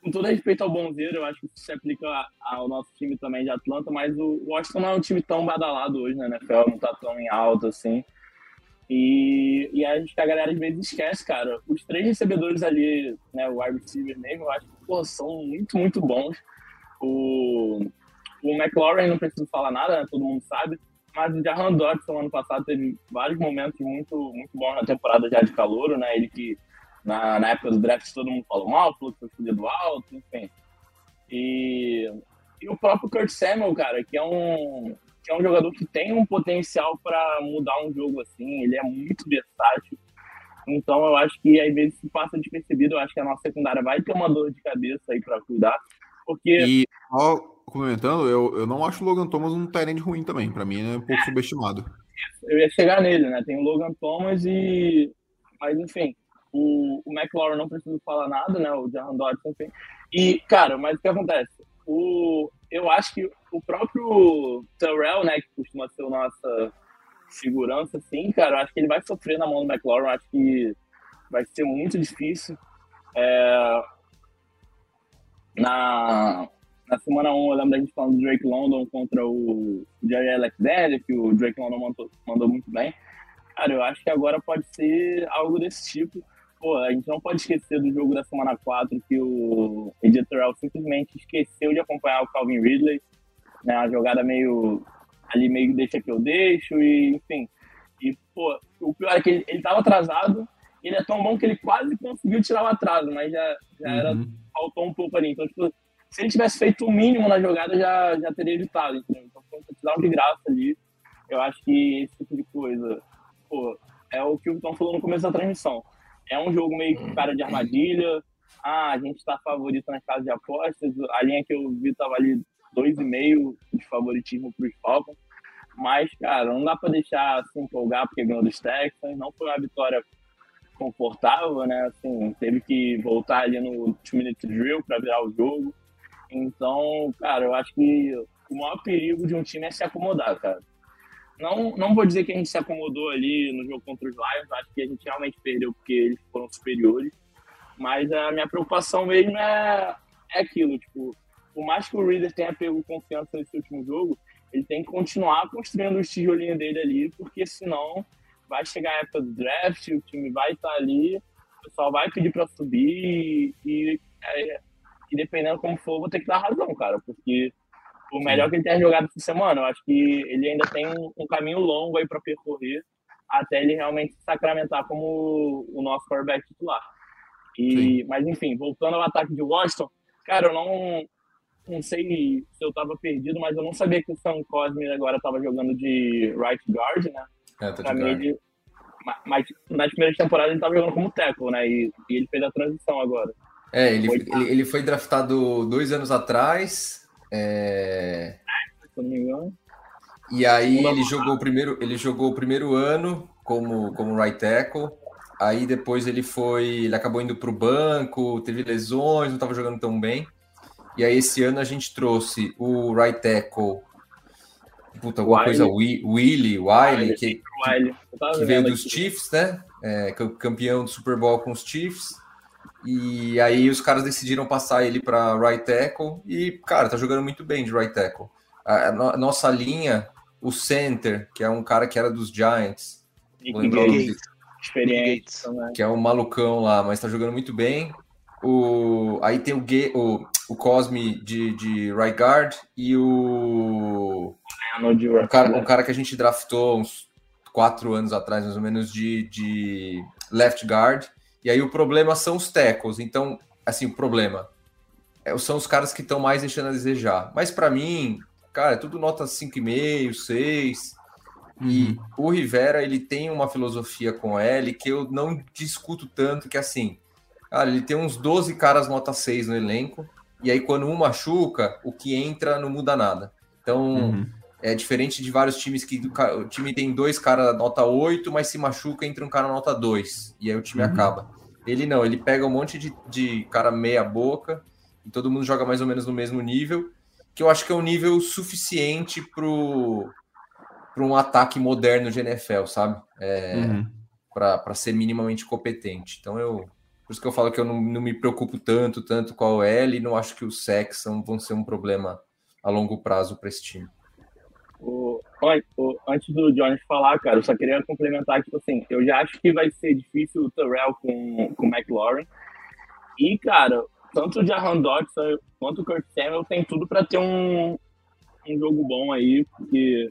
[0.00, 2.06] com todo respeito ao Bonzeiro, eu acho que isso se aplica
[2.40, 5.98] ao nosso time também de Atlanta, mas o Washington não é um time tão badalado
[6.00, 8.04] hoje na NFL, não tá tão em alta assim.
[8.88, 11.58] E, e acho que a galera às vezes esquece, cara.
[11.66, 15.78] Os três recebedores ali, né, o wide receiver mesmo, eu acho que pô, são muito,
[15.78, 16.36] muito bons.
[17.00, 17.86] O,
[18.42, 20.78] o McLaurin não preciso falar nada, né, todo mundo sabe.
[21.14, 25.40] Mas o Jahan Dodson, ano passado, teve vários momentos muito, muito bons na temporada já
[25.40, 26.16] de calor, né?
[26.16, 26.58] Ele que,
[27.04, 30.50] na, na época do draft, todo mundo falou mal, falou que foi escolhido alto, enfim.
[31.30, 32.12] E,
[32.60, 36.12] e o próprio Kurt Samuel, cara, que é um, que é um jogador que tem
[36.12, 39.98] um potencial para mudar um jogo assim, ele é muito versátil.
[40.68, 43.82] Então eu acho que às vezes se passa despercebido, eu acho que a nossa secundária
[43.82, 45.76] vai ter uma dor de cabeça aí para cuidar,
[46.26, 50.50] porque E só complementando, eu, eu não acho o Logan Thomas um Tyrande ruim também.
[50.50, 51.84] Pra mim, é um pouco subestimado.
[52.44, 53.42] eu ia chegar nele, né?
[53.44, 55.12] Tem o Logan Thomas e.
[55.60, 56.14] Mas enfim,
[56.52, 58.70] o, o McLaurin não preciso falar nada, né?
[58.72, 59.72] O Jahan Dodson, enfim.
[60.12, 61.64] E, cara, mas o que acontece?
[61.86, 66.72] O, eu acho que o próprio Terrell, né, que costuma ser a nossa
[67.28, 70.74] segurança, assim, cara, eu acho que ele vai sofrer na mão do McLaurin, acho que
[71.30, 72.56] vai ser muito difícil.
[73.16, 73.82] É,
[75.56, 76.48] na,
[76.88, 81.02] na semana 1, eu lembro da gente falando do Drake London contra o Jerry Alexander,
[81.04, 82.92] que o Drake London mandou, mandou muito bem.
[83.56, 86.24] Cara, eu acho que agora pode ser algo desse tipo.
[86.58, 91.16] Pô, a gente não pode esquecer do jogo da semana 4, que o Terrell simplesmente
[91.16, 93.00] esqueceu de acompanhar o Calvin Ridley.
[93.64, 94.84] Né, uma jogada meio.
[95.34, 97.48] ali meio deixa que eu deixo, e enfim.
[98.02, 100.46] E, pô, o pior é que ele, ele tava atrasado,
[100.82, 104.12] ele é tão bom que ele quase conseguiu tirar o atraso, mas já, já era
[104.12, 104.30] Uhum.
[104.52, 105.30] faltou um pouco ali.
[105.32, 105.72] Então, tipo,
[106.10, 109.24] se ele tivesse feito o mínimo na jogada, já, já teria evitado, entendeu?
[109.24, 110.76] Então, foi um touchdown de graça ali.
[111.30, 113.00] Eu acho que esse tipo de coisa,
[113.48, 113.78] pô,
[114.12, 115.82] é o que o Tom falou no começo da transmissão.
[116.30, 118.22] É um jogo meio que cara de armadilha.
[118.62, 120.92] Ah, a gente tá favorito nas casas de apostas.
[121.12, 122.40] A linha que eu vi tava ali
[122.76, 125.16] 2,5 de favoritismo pros Falcons.
[125.76, 129.18] Mas, cara, não dá pra deixar se empolgar porque ganhou dos Texans.
[129.18, 130.02] Não foi uma vitória
[130.74, 131.86] confortável, né?
[131.86, 135.74] Assim, teve que voltar ali no two-minute drill para virar o jogo.
[136.30, 138.14] Então, cara, eu acho que
[138.50, 140.60] o maior perigo de um time é se acomodar, cara.
[141.38, 144.52] Não, não vou dizer que a gente se acomodou ali no jogo contra os Lions,
[144.52, 147.12] acho que a gente realmente perdeu porque eles foram superiores.
[147.76, 149.96] Mas a minha preocupação mesmo é,
[150.32, 151.16] é aquilo, tipo,
[151.54, 154.18] por mais que o Reader tenha pego confiança nesse último jogo,
[154.52, 158.04] ele tem que continuar construindo os tijolinhos dele ali, porque senão
[158.48, 162.32] vai chegar a época do draft, o time vai estar ali, o pessoal vai pedir
[162.32, 164.60] para subir e, é,
[165.10, 167.52] e dependendo como for, vou ter que dar razão, cara, porque
[168.12, 171.12] o melhor que ele tenha jogado essa semana, eu acho que ele ainda tem um,
[171.16, 172.82] um caminho longo aí para percorrer
[173.28, 176.82] até ele realmente sacramentar como o nosso quarterback titular.
[177.58, 179.88] E, mas enfim, voltando ao ataque de Washington,
[180.24, 181.04] cara, eu não,
[181.68, 185.18] não sei se eu tava perdido, mas eu não sabia que o Sam Cosme agora
[185.20, 187.24] tava jogando de right guard, né?
[187.60, 188.38] É, tá de ele,
[189.26, 191.66] mas nas primeiras temporadas ele tava jogando como tackle, né?
[191.66, 193.32] E, e ele fez a transição agora.
[193.72, 197.08] É, ele, Foi- ele, ele foi draftado dois anos atrás.
[197.32, 198.38] é,
[198.92, 199.52] Se eu não me engano.
[200.30, 204.88] E aí ele jogou o primeiro, ele jogou o primeiro ano como, como right tackle.
[205.40, 209.78] Aí depois ele foi, ele acabou indo para o banco, teve lesões, não estava jogando
[209.80, 210.26] tão bem.
[210.96, 213.80] E aí esse ano a gente trouxe o right tackle,
[215.00, 215.44] puta, alguma Wiley.
[215.58, 217.94] coisa, Wi- Willy, Wiley, que, Wiley.
[218.38, 218.90] Que veio dos aqui.
[218.90, 219.62] Chiefs, né?
[219.82, 222.14] É, cam- campeão do Super Bowl com os Chiefs.
[222.86, 227.42] E aí os caras decidiram passar ele para right tackle e, cara, tá jogando muito
[227.44, 228.26] bem de right tackle.
[228.64, 230.06] A, a nossa linha,
[230.40, 233.04] o center, que é um cara que era dos Giants,
[234.62, 237.92] experiência, que é um malucão lá, mas tá jogando muito bem.
[238.44, 244.34] O, aí tem o, o, o Cosme de, de right guard e o.
[244.82, 247.08] Um cara, um cara que a gente draftou uns
[247.52, 251.06] quatro anos atrás, mais ou menos, de, de left guard.
[251.42, 252.98] E aí o problema são os tackles.
[252.98, 254.48] Então, assim, o problema
[255.24, 257.32] é, são os caras que estão mais deixando a desejar.
[257.34, 258.18] Mas para mim,
[258.52, 260.96] cara, é tudo nota 5,5, 6.
[261.60, 261.68] Uhum.
[261.68, 266.58] E o Rivera, ele tem uma filosofia com ele que eu não discuto tanto, que
[266.58, 266.98] assim,
[267.54, 270.04] Cara, ele tem uns 12 caras nota 6 no elenco,
[270.42, 273.32] e aí quando um machuca, o que entra não muda nada.
[273.62, 274.26] Então, uhum.
[274.60, 276.02] é diferente de vários times que
[276.36, 280.34] o time tem dois caras nota 8, mas se machuca, entra um cara nota 2,
[280.40, 280.90] e aí o time uhum.
[280.90, 281.30] acaba.
[281.64, 284.60] Ele não, ele pega um monte de, de cara meia boca,
[285.06, 286.90] e todo mundo joga mais ou menos no mesmo nível,
[287.36, 290.10] que eu acho que é um nível suficiente pro
[290.92, 293.00] para um ataque moderno de NFL, sabe?
[293.20, 293.86] É, uhum.
[294.32, 296.18] Para ser minimamente competente.
[296.20, 296.68] Então eu
[297.06, 299.54] por isso que eu falo que eu não, não me preocupo tanto, tanto com a
[299.54, 302.18] OL e não acho que os sex vão ser um problema
[302.62, 303.88] a longo prazo para esse time.
[304.80, 305.20] O,
[305.76, 309.20] o, antes do Jones falar, cara, eu só queria complementar que, tipo assim, eu já
[309.20, 312.26] acho que vai ser difícil o Terrell com, com o McLaurin.
[313.18, 317.78] E, cara, tanto o Jahan Dodson quanto o Kurt Samuel tem tudo para ter um,
[318.48, 320.10] um jogo bom aí, porque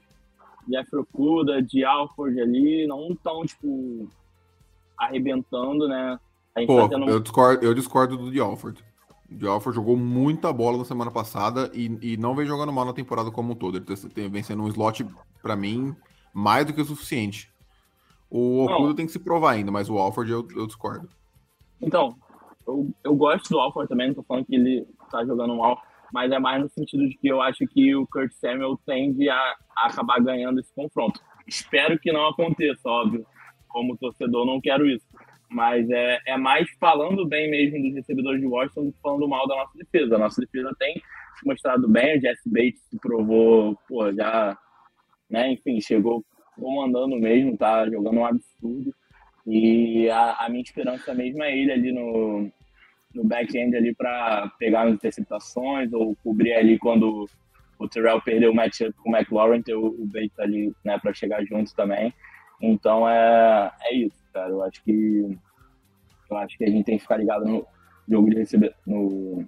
[0.67, 4.08] Jeff Okuda, de Alford ali, não estão, tipo,
[4.97, 6.19] arrebentando, né?
[6.67, 8.83] Pô, tá eu, discordo, eu discordo do Alford.
[9.41, 12.93] O Alford jogou muita bola na semana passada e, e não vem jogando mal na
[12.93, 13.77] temporada como um todo.
[13.77, 15.05] Ele tem, vem sendo um slot,
[15.41, 15.95] para mim,
[16.33, 17.51] mais do que o suficiente.
[18.29, 21.09] O Okuda tem que se provar ainda, mas o Alford eu, eu discordo.
[21.81, 22.15] Então,
[22.67, 26.31] eu, eu gosto do Alford também, não tô falando que ele tá jogando mal, mas
[26.31, 29.87] é mais no sentido de que eu acho que o Kurt Samuel tende a, a
[29.87, 31.19] acabar ganhando esse confronto.
[31.47, 33.25] Espero que não aconteça, óbvio.
[33.67, 35.05] Como torcedor, não quero isso.
[35.53, 39.47] Mas é, é mais falando bem mesmo dos recebedores de Washington do que falando mal
[39.47, 40.15] da nossa defesa.
[40.15, 44.57] A nossa defesa tem se mostrado bem, o Jesse Bates se provou, pô, já,
[45.29, 46.23] né, enfim, chegou
[46.59, 48.93] comandando mesmo, tá jogando um absurdo.
[49.45, 52.49] E a, a minha esperança mesmo é ele ali no,
[53.13, 57.27] no back-end ali para pegar as interceptações ou cobrir ali quando
[57.77, 61.13] o Terrell perdeu o match com o McLaurin, ter o, o Bates ali, né, para
[61.13, 62.11] chegar junto também.
[62.59, 64.50] Então é, é isso cara.
[64.50, 65.38] Eu acho que
[66.30, 67.65] eu acho que a gente tem que ficar ligado no
[68.10, 69.46] jogo de receber no,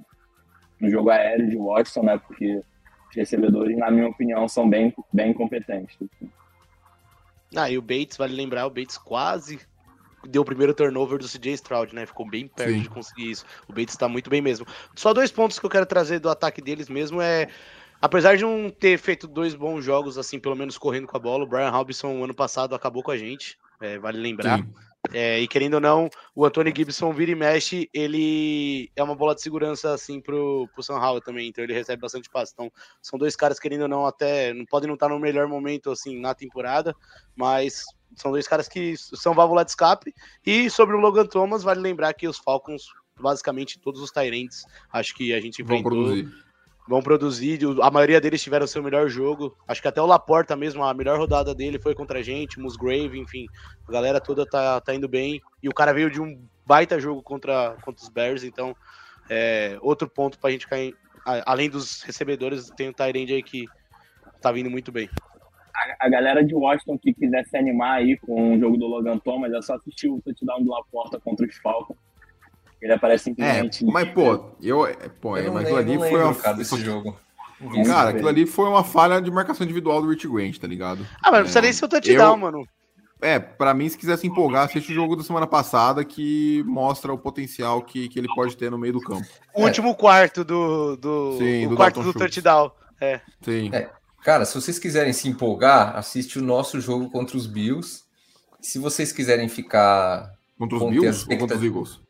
[0.80, 2.18] no jogo aéreo de Watson, né?
[2.18, 2.62] Porque
[3.10, 5.98] os recebedores, na minha opinião, são bem, bem competentes.
[7.56, 9.60] Ah, e o Bates, vale lembrar, o Bates quase
[10.28, 12.06] deu o primeiro turnover do CJ Stroud, né?
[12.06, 12.82] Ficou bem perto Sim.
[12.82, 13.46] de conseguir isso.
[13.68, 14.66] O Bates tá muito bem mesmo.
[14.96, 17.48] Só dois pontos que eu quero trazer do ataque deles mesmo é.
[18.02, 21.44] Apesar de não ter feito dois bons jogos, assim, pelo menos correndo com a bola,
[21.44, 24.66] o Brian Robinson ano passado acabou com a gente é, vale lembrar.
[25.14, 29.36] É, e querendo ou não, o Anthony Gibson vira e mexe, ele é uma bola
[29.36, 32.54] de segurança assim pro, pro São Paulo também, então ele recebe bastante passe.
[32.54, 35.92] Então, são dois caras querendo ou não até não podem não estar no melhor momento
[35.92, 36.96] assim na temporada,
[37.36, 37.84] mas
[38.16, 40.14] são dois caras que são válvula de escape.
[40.46, 42.86] E sobre o Logan Thomas, vale lembrar que os Falcons,
[43.20, 46.16] basicamente todos os Tyrants, acho que a gente enfrentou
[46.88, 47.60] vão produzir.
[47.82, 49.58] A maioria deles tiveram seu melhor jogo.
[49.68, 53.20] Acho que até o Laporta mesmo, a melhor rodada dele foi contra a gente, Musgrave,
[53.20, 53.48] enfim.
[53.88, 55.42] A galera toda tá, tá indo bem.
[55.62, 58.76] E o cara veio de um baita jogo contra, contra os Bears, então
[59.30, 60.96] é, outro ponto pra gente cair.
[61.46, 63.66] Além dos recebedores, tem o Tyrande aí que
[64.42, 65.10] tá vindo muito bem.
[65.76, 69.18] A, a, galera de Washington que quiser se animar aí com o jogo do Logan
[69.18, 71.98] Thomas, é só assistir o touchdown do Laporta contra os Falcons
[72.86, 73.84] ele aparece simplesmente.
[73.84, 74.86] É, mas, pô, eu.
[74.86, 76.36] É, pô, eu mas aquilo ali foi uma.
[76.36, 77.18] Cara, desse jogo.
[77.86, 81.06] Cara, aquilo ali foi uma falha de marcação individual do Rich Grant, tá ligado?
[81.18, 82.38] Ah, mas não precisa nem ser o touchdown, eu...
[82.38, 82.68] mano.
[83.22, 87.12] É, pra mim, se quiser se empolgar, assiste o jogo da semana passada que mostra
[87.12, 89.26] o potencial que, que ele pode ter no meio do campo.
[89.56, 89.66] O é.
[89.66, 90.96] último quarto do.
[90.98, 92.36] do Sim, o do quarto Dalton do Schultz.
[92.36, 92.72] touchdown.
[93.02, 93.20] É.
[93.42, 93.72] Sim.
[93.74, 93.90] É.
[94.24, 98.04] Cara, se vocês quiserem se empolgar, assiste o nosso jogo contra os Bills.
[98.62, 100.32] Se vocês quiserem ficar.
[100.60, 102.05] Contra os Bills ou contra os Eagles?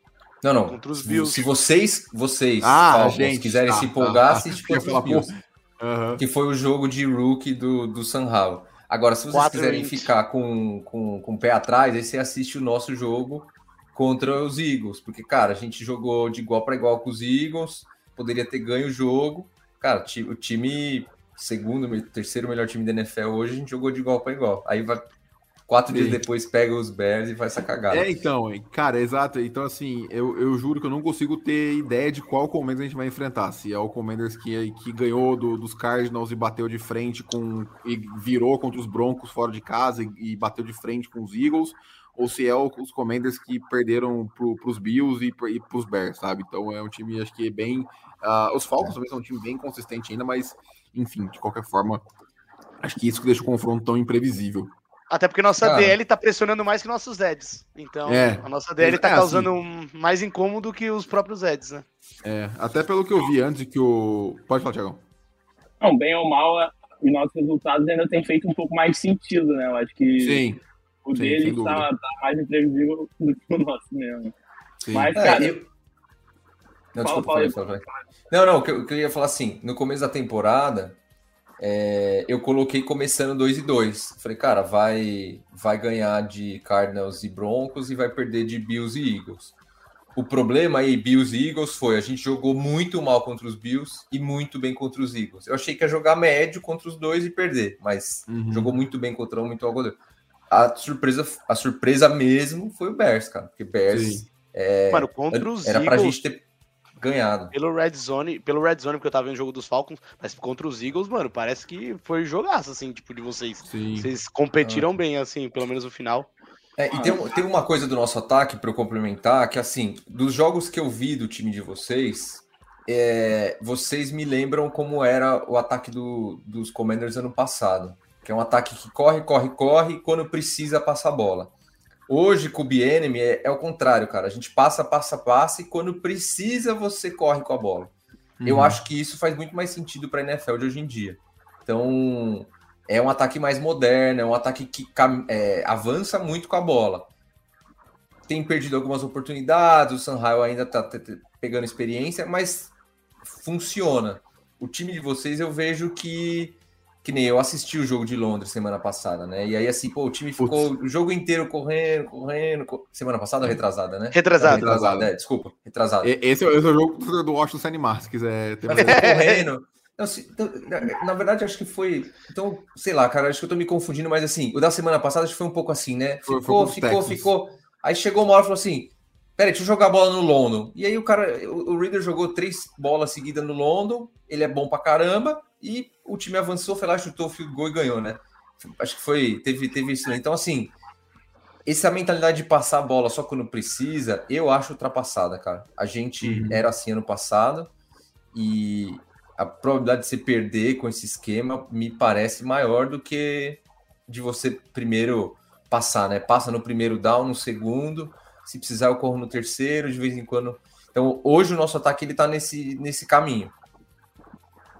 [0.45, 0.69] Não, não.
[0.69, 1.33] Contra os Bills.
[1.33, 5.33] Se vocês, vocês ah, gente, quiserem tá, se empolgar, tá, assiste contra os Bills.
[5.81, 6.17] Uhum.
[6.17, 8.67] Que foi o jogo de rookie do, do Sanhal.
[8.87, 9.99] Agora, se vocês Quatro quiserem 20.
[9.99, 13.47] ficar com, com, com o pé atrás, aí você assiste o nosso jogo
[13.95, 14.99] contra os Eagles.
[14.99, 17.83] Porque, cara, a gente jogou de igual para igual com os Eagles,
[18.15, 19.49] poderia ter ganho o jogo.
[19.79, 24.19] Cara, o time, segundo, terceiro melhor time da NFL hoje, a gente jogou de igual
[24.19, 24.63] para igual.
[24.67, 25.01] Aí vai,
[25.67, 25.99] quatro Sim.
[25.99, 27.97] dias depois pega os Bears e faz essa cagada.
[27.97, 29.39] É, então, cara, exato.
[29.39, 32.83] Então, assim, eu, eu juro que eu não consigo ter ideia de qual Commanders a
[32.83, 33.51] gente vai enfrentar.
[33.51, 37.65] Se é o Commanders que, que ganhou do, dos Cardinals e bateu de frente com.
[37.83, 41.33] e virou contra os Broncos fora de casa e, e bateu de frente com os
[41.33, 41.73] Eagles,
[42.15, 46.17] ou se é os Commanders que perderam para os Bills e, e para os Bears,
[46.17, 46.43] sabe?
[46.47, 47.79] Então é um time, acho que é bem.
[47.79, 50.55] Uh, os Falcons também são um time bem consistente ainda, mas,
[50.93, 52.01] enfim, de qualquer forma,
[52.81, 54.67] acho que isso que deixa o confronto tão imprevisível.
[55.09, 55.77] Até porque nossa Cara.
[55.77, 57.65] DL tá pressionando mais que nossos Eds.
[57.75, 61.71] Então, é, a nossa DL tá é, causando assim, mais incômodo que os próprios Eds,
[61.71, 61.83] né?
[62.23, 64.35] É, até pelo que eu vi antes que o.
[64.47, 64.97] Pode falar, Tiagão.
[65.79, 69.67] Não, bem ou mal, os nossos resultados ainda têm feito um pouco mais sentido, né?
[69.67, 70.59] Eu acho que Sim.
[71.05, 74.33] o deles tá, tá, mais imprevisível do que o nosso mesmo.
[74.83, 74.93] Sim.
[74.93, 75.43] Mas, é, cara.
[75.43, 75.65] Eu...
[76.95, 80.01] Não, fala, desculpa, fala, fala, Não, não, o que eu ia falar assim, no começo
[80.01, 80.95] da temporada,
[81.59, 84.15] é, eu coloquei começando 2 e 2.
[84.19, 89.17] Falei, cara, vai, vai ganhar de Cardinals e Broncos e vai perder de Bills e
[89.17, 89.53] Eagles.
[90.15, 94.05] O problema aí, Bills e Eagles, foi a gente jogou muito mal contra os Bills
[94.11, 95.45] e muito bem contra os Eagles.
[95.47, 98.51] Eu achei que ia jogar médio contra os dois e perder, mas uhum.
[98.51, 99.93] jogou muito bem contra um, muito mal
[100.49, 103.47] A surpresa, a surpresa mesmo foi o Bears, cara.
[103.47, 104.25] Porque Bears.
[104.53, 106.44] É, Mano, contra os era, era pra gente ter
[107.05, 107.49] ganhado.
[107.49, 110.33] Pelo Red Zone, pelo Red Zone, porque eu tava vendo o jogo dos Falcons, mas
[110.33, 113.59] contra os Eagles, mano, parece que foi jogaço, assim, tipo, de vocês.
[113.59, 113.95] Sim.
[113.95, 114.95] Vocês competiram ah.
[114.95, 116.29] bem, assim, pelo menos no final.
[116.77, 120.33] É, e tem, tem uma coisa do nosso ataque para eu complementar, que assim, dos
[120.33, 122.43] jogos que eu vi do time de vocês,
[122.87, 127.95] é, vocês me lembram como era o ataque do, dos Commanders ano passado.
[128.23, 131.51] Que é um ataque que corre, corre, corre, e quando precisa passa a bola.
[132.07, 134.27] Hoje, com o Bienemy, é, é o contrário, cara.
[134.27, 137.89] A gente passa, passa, passa, e quando precisa, você corre com a bola.
[138.39, 138.47] Uhum.
[138.47, 141.17] Eu acho que isso faz muito mais sentido para a NFL de hoje em dia.
[141.63, 142.45] Então,
[142.87, 144.87] é um ataque mais moderno, é um ataque que
[145.27, 147.07] é, avança muito com a bola.
[148.27, 150.87] Tem perdido algumas oportunidades, o Sanhaio ainda está
[151.39, 152.71] pegando experiência, mas
[153.23, 154.21] funciona.
[154.59, 156.55] O time de vocês eu vejo que
[157.05, 159.45] que nem eu assisti o jogo de Londres semana passada, né?
[159.45, 160.81] E aí, assim, pô, o time ficou Putz.
[160.81, 162.65] o jogo inteiro correndo, correndo.
[162.91, 164.09] Semana passada ou retrasada, né?
[164.11, 164.55] Retrasada.
[164.55, 166.09] Retrasada, é, desculpa, retrasada.
[166.09, 169.67] Esse, é, esse é o jogo do Washington se animar, se quiser ter correndo.
[169.99, 170.51] Não, se, então,
[171.05, 172.11] na verdade, acho que foi.
[172.31, 174.97] Então, sei lá, cara, acho que eu tô me confundindo, mas assim, o da semana
[174.97, 176.17] passada acho que foi um pouco assim, né?
[176.17, 177.49] Ficou, foi, foi ficou, ficou.
[177.83, 178.89] Aí chegou uma hora e falou assim:
[179.37, 180.71] Peraí, deixa eu jogar a bola no London.
[180.73, 184.47] E aí o cara, o, o Reader jogou três bolas seguidas no London, ele é
[184.47, 188.01] bom pra caramba, e o time avançou, foi lá, chutou o field goal e ganhou,
[188.01, 188.19] né?
[188.79, 190.15] Acho que foi, teve, teve isso, né?
[190.15, 190.69] Então, assim,
[191.65, 195.63] essa mentalidade de passar a bola só quando precisa, eu acho ultrapassada, cara.
[195.77, 196.47] A gente uhum.
[196.51, 197.69] era assim ano passado,
[198.35, 198.99] e
[199.37, 203.59] a probabilidade de você perder com esse esquema me parece maior do que
[204.07, 205.35] de você primeiro
[205.69, 206.19] passar, né?
[206.19, 208.13] Passa no primeiro down, no segundo
[208.45, 210.57] se precisar, eu corro no terceiro, de vez em quando.
[210.91, 213.51] Então, hoje o nosso ataque ele tá nesse, nesse caminho.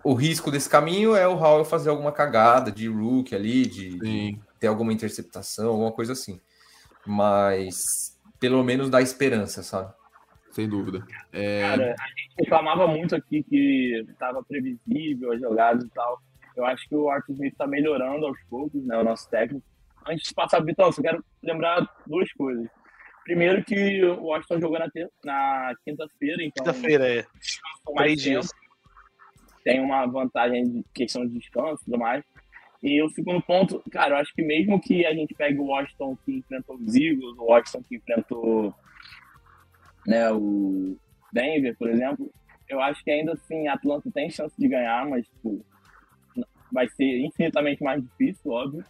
[0.06, 4.40] O risco desse caminho é o Howell fazer alguma cagada de rook ali, de, de
[4.60, 6.40] ter alguma interceptação, alguma coisa assim.
[7.08, 9.92] Mas pelo menos dá esperança, sabe?
[10.52, 11.04] Sem dúvida.
[11.34, 11.62] É...
[11.62, 16.22] Cara, a gente reclamava muito aqui que estava previsível as jogadas e tal.
[16.56, 18.96] Eu acho que o Arthur Smith está melhorando aos poucos, né?
[19.00, 19.66] O nosso técnico.
[20.08, 22.68] Antes de passar, Vitão, eu quero lembrar duas coisas.
[23.24, 24.88] Primeiro que o Washington jogou na,
[25.24, 26.64] na quinta-feira, então.
[26.64, 27.26] Quinta-feira, é.
[27.98, 28.52] Três dias.
[29.66, 32.24] Tem uma vantagem de questão de descanso e tudo mais.
[32.82, 36.18] E o segundo ponto, cara, eu acho que mesmo que a gente pegue o Washington
[36.24, 38.74] que enfrentou os Eagles, o Washington que enfrentou
[40.06, 40.96] né, o
[41.34, 42.32] Denver, por exemplo,
[42.70, 45.66] eu acho que ainda assim a Atlanta tem chance de ganhar, mas tipo,
[46.72, 48.84] vai ser infinitamente mais difícil, óbvio.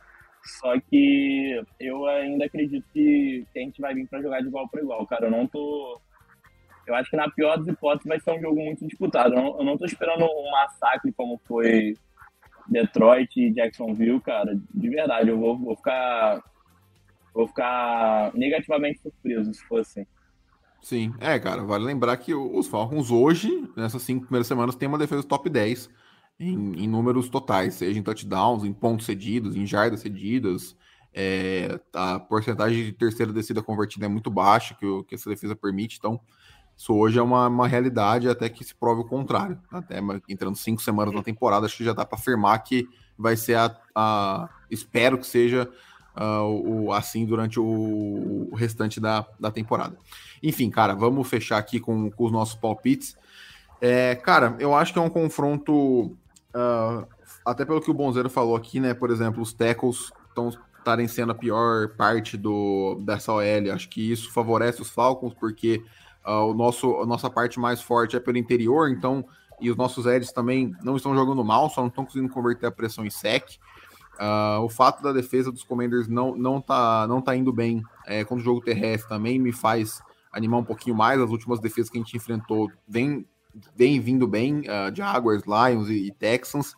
[0.60, 4.70] Só que eu ainda acredito que, que a gente vai vir para jogar de igual
[4.70, 5.26] para igual, cara.
[5.26, 6.00] Eu não tô.
[6.88, 9.34] Eu acho que na pior das hipóteses vai ser um jogo muito disputado.
[9.34, 11.96] Eu não, tô esperando um massacre como foi
[12.68, 14.60] Detroit e Jacksonville, cara.
[14.74, 16.44] De verdade, eu vou, vou ficar.
[17.34, 20.10] Vou ficar negativamente surpreso se fosse assim.
[20.82, 25.00] Sim, é, cara, vale lembrar que os Falcons hoje, nessas cinco primeiras semanas, tem uma
[25.00, 25.90] defesa top 10
[26.40, 30.78] em, em, números totais, seja em touchdowns, em pontos cedidos, em jardas cedidas.
[31.12, 35.98] É, a porcentagem de terceira descida convertida é muito baixa, que, que essa defesa permite,
[35.98, 36.22] então
[36.78, 39.58] isso hoje é uma, uma realidade até que se prove o contrário.
[39.72, 43.56] Até entrando cinco semanas na temporada, acho que já dá para afirmar que vai ser
[43.56, 45.70] a, a espero que seja
[46.18, 49.98] uh, o, assim durante o, o, restante da, da temporada.
[50.44, 53.18] Enfim, cara, vamos fechar aqui com, com os nossos palpites.
[53.80, 56.16] É, cara, eu acho que é um confronto
[56.56, 57.06] Uh,
[57.46, 58.94] até pelo que o Bonzeiro falou aqui, né?
[58.94, 63.72] Por exemplo, os tackles estão estarem sendo a pior parte do, dessa OL.
[63.74, 65.84] Acho que isso favorece os Falcons, porque
[66.26, 69.26] o nosso, a nossa parte mais forte é pelo interior, então,
[69.60, 72.72] e os nossos Eds também não estão jogando mal, só não estão conseguindo converter a
[72.72, 73.58] pressão em sec.
[74.16, 78.24] Uh, o fato da defesa dos Commanders não, não, tá, não tá indo bem é,
[78.24, 80.02] contra o jogo terrestre também me faz
[80.32, 81.20] animar um pouquinho mais.
[81.20, 83.26] As últimas defesas que a gente enfrentou vem,
[83.76, 86.76] vem vindo bem, uh, Jaguars, Lions e, e Texans.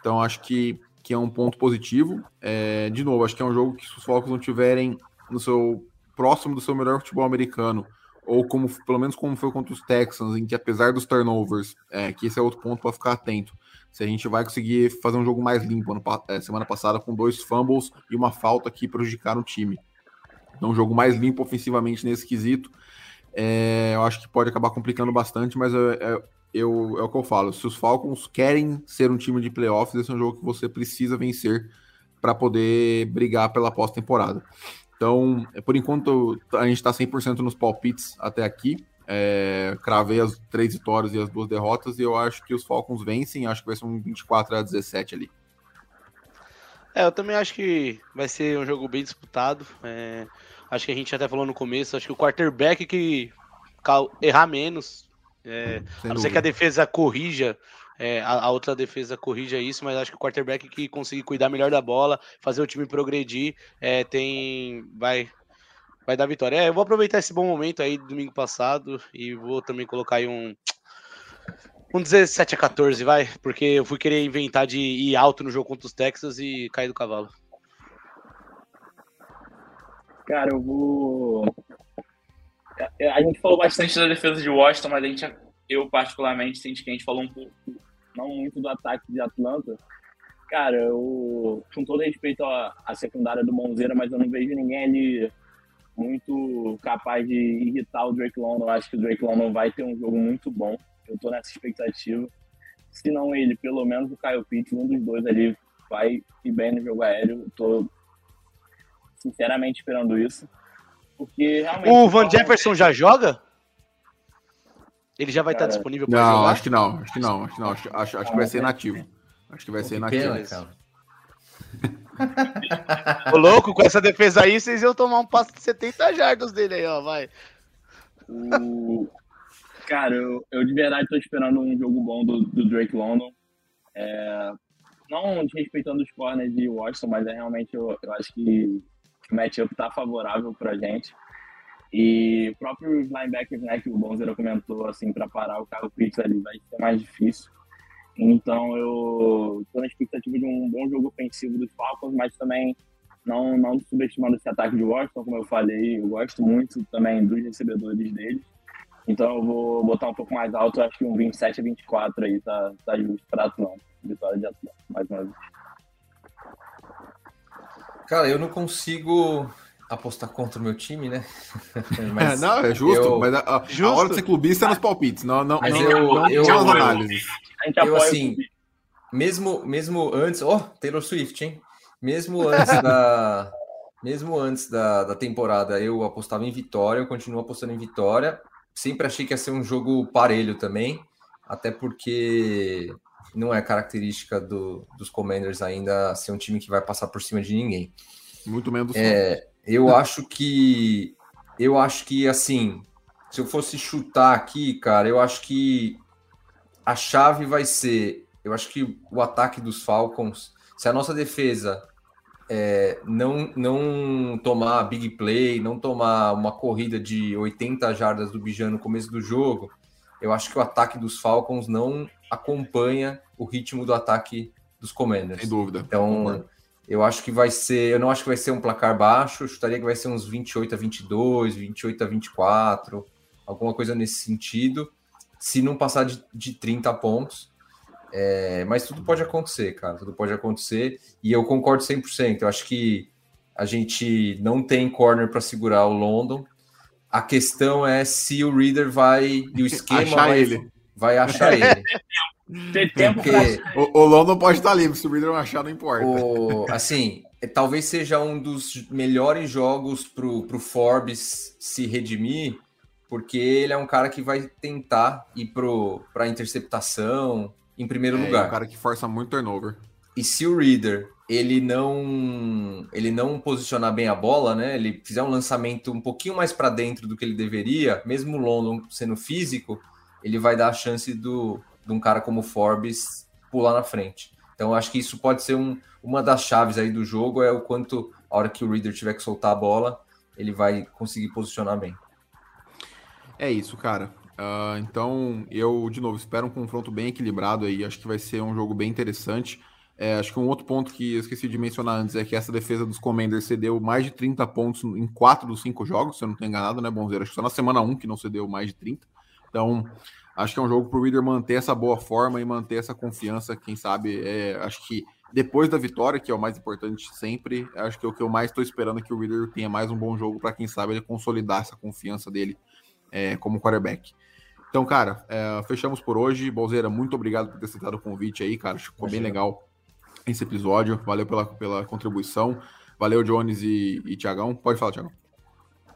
[0.00, 2.22] Então acho que que é um ponto positivo.
[2.40, 4.98] É, de novo, acho que é um jogo que se os Falcons não tiverem
[5.30, 5.84] no seu
[6.14, 7.86] próximo do seu melhor futebol americano,
[8.26, 12.12] ou como pelo menos como foi contra os Texans, em que apesar dos turnovers, é,
[12.12, 13.52] que esse é outro ponto para ficar atento.
[13.90, 17.14] Se a gente vai conseguir fazer um jogo mais limpo, ano, é, semana passada com
[17.14, 19.78] dois fumbles e uma falta que prejudicaram o time.
[20.56, 22.70] Então, um jogo mais limpo ofensivamente nesse quesito,
[23.32, 27.22] é, eu acho que pode acabar complicando bastante, mas é, eu, é o que eu
[27.22, 27.52] falo.
[27.52, 30.68] Se os Falcons querem ser um time de playoffs, esse é um jogo que você
[30.68, 31.70] precisa vencer
[32.20, 34.44] para poder brigar pela pós-temporada.
[35.00, 38.84] Então, por enquanto, a gente está 100% nos palpites até aqui.
[39.06, 43.02] É, cravei as três vitórias e as duas derrotas e eu acho que os Falcons
[43.02, 43.46] vencem.
[43.46, 45.30] Acho que vai ser um 24 a 17 ali.
[46.94, 49.66] É, eu também acho que vai ser um jogo bem disputado.
[49.82, 50.26] É,
[50.70, 53.32] acho que a gente até falou no começo, acho que o quarterback que
[54.20, 55.08] errar menos
[55.42, 57.56] é, a não ser que a defesa corrija,
[58.00, 61.50] é, a, a, outra defesa corrija isso, mas acho que o quarterback que conseguir cuidar
[61.50, 64.84] melhor da bola, fazer o time progredir, é, tem.
[64.96, 65.30] Vai,
[66.06, 66.56] vai dar vitória.
[66.56, 70.16] É, eu vou aproveitar esse bom momento aí do domingo passado e vou também colocar
[70.16, 70.56] aí um.
[71.92, 75.68] Um 17 a 14, vai, porque eu fui querer inventar de ir alto no jogo
[75.68, 77.28] contra os Texas e cair do cavalo.
[80.24, 81.44] Cara, eu vou
[82.98, 85.34] é, a gente falou bastante da defesa de Washington, mas a gente,
[85.68, 87.52] eu particularmente senti que a gente falou um pouco,
[88.16, 89.76] não muito do ataque de Atlanta.
[90.48, 94.84] Cara, eu, com todo respeito à, à secundária do Monzeira, mas eu não vejo ninguém
[94.84, 95.32] ali
[95.96, 98.64] muito capaz de irritar o Drake London.
[98.64, 100.76] Eu acho que o Drake London vai ter um jogo muito bom.
[101.08, 102.28] Eu tô nessa expectativa.
[102.90, 105.56] Se não ele, pelo menos o Kyle Pitts, um dos dois ali
[105.88, 107.42] vai ir bem no jogo aéreo.
[107.42, 107.86] Eu tô
[109.16, 110.48] sinceramente esperando isso.
[111.16, 111.90] Porque realmente.
[111.90, 113.40] O Van Jefferson já joga?
[115.20, 116.32] Ele já vai estar disponível para jogar?
[116.32, 116.96] Não, acho que não.
[116.96, 117.44] Acho que não.
[117.44, 117.70] Acho que não.
[117.70, 119.06] Acho, acho, acho que vai ser nativo.
[119.50, 120.32] Acho que vai ser nativo.
[123.30, 126.76] Ô, louco, com essa defesa aí, vocês iam tomar um passo de 70 jardas dele
[126.76, 127.28] aí, ó, vai.
[128.30, 129.06] O...
[129.86, 133.30] Cara, eu, eu de verdade tô esperando um jogo bom do, do Drake London.
[133.94, 134.52] É...
[135.10, 138.82] Não desrespeitando os corners de Washington, mas é realmente, eu, eu acho que
[139.30, 141.12] o matchup tá favorável pra gente.
[141.92, 146.38] E próprios linebackers, né, que o Bonzera comentou, assim, para parar o Carlos Pitts ali
[146.40, 147.50] vai ser mais difícil.
[148.16, 152.76] Então eu tô na expectativa de um bom jogo ofensivo dos Falcons, mas também
[153.24, 157.42] não, não subestimando esse ataque de Washington, como eu falei, eu gosto muito também dos
[157.42, 158.42] recebedores deles.
[159.06, 162.40] Então eu vou botar um pouco mais alto, acho que um 27 a 24 aí
[162.40, 163.80] tá, tá justo para Atlanta.
[164.02, 165.34] Vitória de Atlanta, mais uma vez.
[168.06, 169.50] Cara, eu não consigo
[169.90, 171.24] apostar contra o meu time, né?
[172.20, 173.18] É, não, é justo, eu...
[173.18, 173.84] mas a, a, justo.
[173.84, 176.44] a hora de ser clubista é nos palpites, não, não, mas não, eu, não, eu,
[176.44, 177.26] eu, análises.
[177.76, 178.36] Eu, assim,
[179.12, 181.60] mesmo, mesmo antes, ó, oh, Taylor Swift, hein?
[182.00, 183.52] Mesmo antes da,
[184.02, 188.40] mesmo antes da, da temporada, eu apostava em vitória, eu continuo apostando em vitória.
[188.74, 191.00] Sempre achei que ia ser um jogo parelho também,
[191.46, 192.94] até porque
[193.34, 197.42] não é característica do, dos Commanders ainda ser um time que vai passar por cima
[197.42, 197.92] de ninguém.
[198.46, 198.94] Muito menos.
[198.96, 201.16] É, eu acho que
[201.58, 202.82] eu acho que assim,
[203.30, 205.98] se eu fosse chutar aqui, cara, eu acho que
[206.84, 211.82] a chave vai ser, eu acho que o ataque dos Falcons, se a nossa defesa
[212.48, 218.70] é, não não tomar big play, não tomar uma corrida de 80 jardas do Bijan
[218.70, 219.70] no começo do jogo,
[220.20, 225.40] eu acho que o ataque dos Falcons não acompanha o ritmo do ataque dos Commanders.
[225.40, 225.80] Sem dúvida.
[225.80, 226.44] Então,
[226.90, 229.48] eu acho que vai ser, eu não acho que vai ser um placar baixo, eu
[229.48, 233.06] chutaria que vai ser uns 28 a 22, 28 a 24,
[233.46, 234.92] alguma coisa nesse sentido,
[235.38, 237.48] se não passar de, de 30 pontos.
[238.12, 242.42] É, mas tudo pode acontecer, cara, tudo pode acontecer, e eu concordo 100%.
[242.42, 243.08] Eu acho que
[243.54, 246.44] a gente não tem corner para segurar o London.
[247.08, 250.68] A questão é se o Reader vai e o esquema achar vai, ele.
[250.96, 251.84] vai achar ele.
[252.72, 253.80] Ter tempo Porque pra...
[253.80, 256.04] o, o London pode estar livre, se o Reader não achar, não importa.
[256.04, 262.58] O, assim, é, talvez seja um dos melhores jogos pro, pro Forbes se redimir,
[263.08, 268.24] porque ele é um cara que vai tentar ir pro, pra interceptação em primeiro é,
[268.24, 268.44] lugar.
[268.44, 269.76] É um cara que força muito turnover.
[270.16, 274.74] E se o Reader ele não ele não posicionar bem a bola, né?
[274.74, 278.40] Ele fizer um lançamento um pouquinho mais para dentro do que ele deveria, mesmo o
[278.40, 279.80] London sendo físico,
[280.24, 284.32] ele vai dar a chance do, de um cara como Forbes pular na frente.
[284.54, 287.60] Então acho que isso pode ser um, uma das chaves aí do jogo é o
[287.60, 290.00] quanto a hora que o Reader tiver que soltar a bola,
[290.36, 291.94] ele vai conseguir posicionar bem.
[293.38, 294.12] É isso, cara.
[294.38, 297.84] Uh, então, eu, de novo, espero um confronto bem equilibrado aí.
[297.84, 299.60] Acho que vai ser um jogo bem interessante.
[299.98, 302.50] É, acho que um outro ponto que eu esqueci de mencionar antes é que essa
[302.50, 306.28] defesa dos Commanders cedeu mais de 30 pontos em quatro dos cinco jogos, se eu
[306.28, 307.22] não estou enganado, né, Bonzeiro?
[307.22, 309.06] Acho que só na semana 1 que não cedeu mais de 30.
[309.50, 309.86] Então,
[310.42, 312.94] acho que é um jogo para o Reader manter essa boa forma e manter essa
[312.94, 313.56] confiança.
[313.56, 317.98] Quem sabe, é, acho que depois da vitória, que é o mais importante sempre, acho
[317.98, 319.96] que é o que eu mais estou esperando é que o Reader tenha mais um
[319.96, 322.56] bom jogo para quem sabe ele consolidar essa confiança dele
[323.12, 324.12] é, como quarterback.
[324.70, 326.50] Então, cara, é, fechamos por hoje.
[326.50, 328.78] Bolzeira, muito obrigado por ter aceitado o convite aí, cara.
[328.78, 329.22] Ficou Imagina.
[329.22, 329.68] bem legal
[330.26, 331.00] esse episódio.
[331.04, 332.60] Valeu pela, pela contribuição.
[332.98, 334.54] Valeu, Jones e, e Tiagão.
[334.54, 335.19] Pode falar, Tiagão.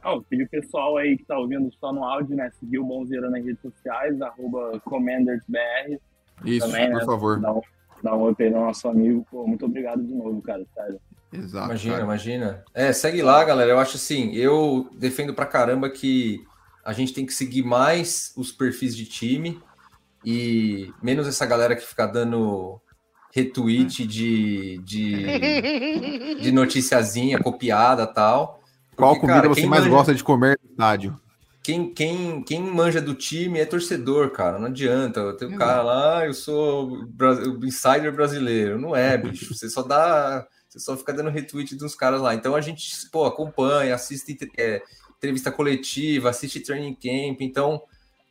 [0.05, 2.51] Oh, pedir o pessoal aí que tá ouvindo só no áudio, né?
[2.61, 5.99] Seguir o Bonzeira nas redes sociais, arroba CommandersBR.
[6.45, 7.41] Isso, Também, por né, favor.
[7.41, 7.61] Dá um,
[8.03, 9.27] dá um up no nosso amigo.
[9.31, 11.01] Pô, muito obrigado de novo, cara, sério.
[11.33, 11.67] Exato.
[11.67, 12.05] Imagina, cara.
[12.05, 12.65] imagina.
[12.75, 13.71] É, segue lá, galera.
[13.71, 16.45] Eu acho assim, eu defendo pra caramba que
[16.85, 19.61] a gente tem que seguir mais os perfis de time
[20.25, 22.81] e menos essa galera que fica dando
[23.35, 28.63] retweet de, de, de noticiazinha copiada tal.
[28.95, 31.21] Porque, Qual comida cara, você mais manja, gosta de comer no estádio?
[31.63, 34.59] Quem, quem, quem manja do time é torcedor, cara.
[34.59, 35.33] Não adianta.
[35.35, 38.79] Tem um cara lá, ah, eu sou o insider brasileiro.
[38.79, 39.55] Não é, bicho.
[39.55, 40.47] Você só dá.
[40.69, 42.35] Você só fica dando retweet dos caras lá.
[42.35, 44.83] Então a gente, pô, acompanha, assiste é,
[45.17, 47.41] entrevista coletiva, assiste training camp.
[47.41, 47.83] Então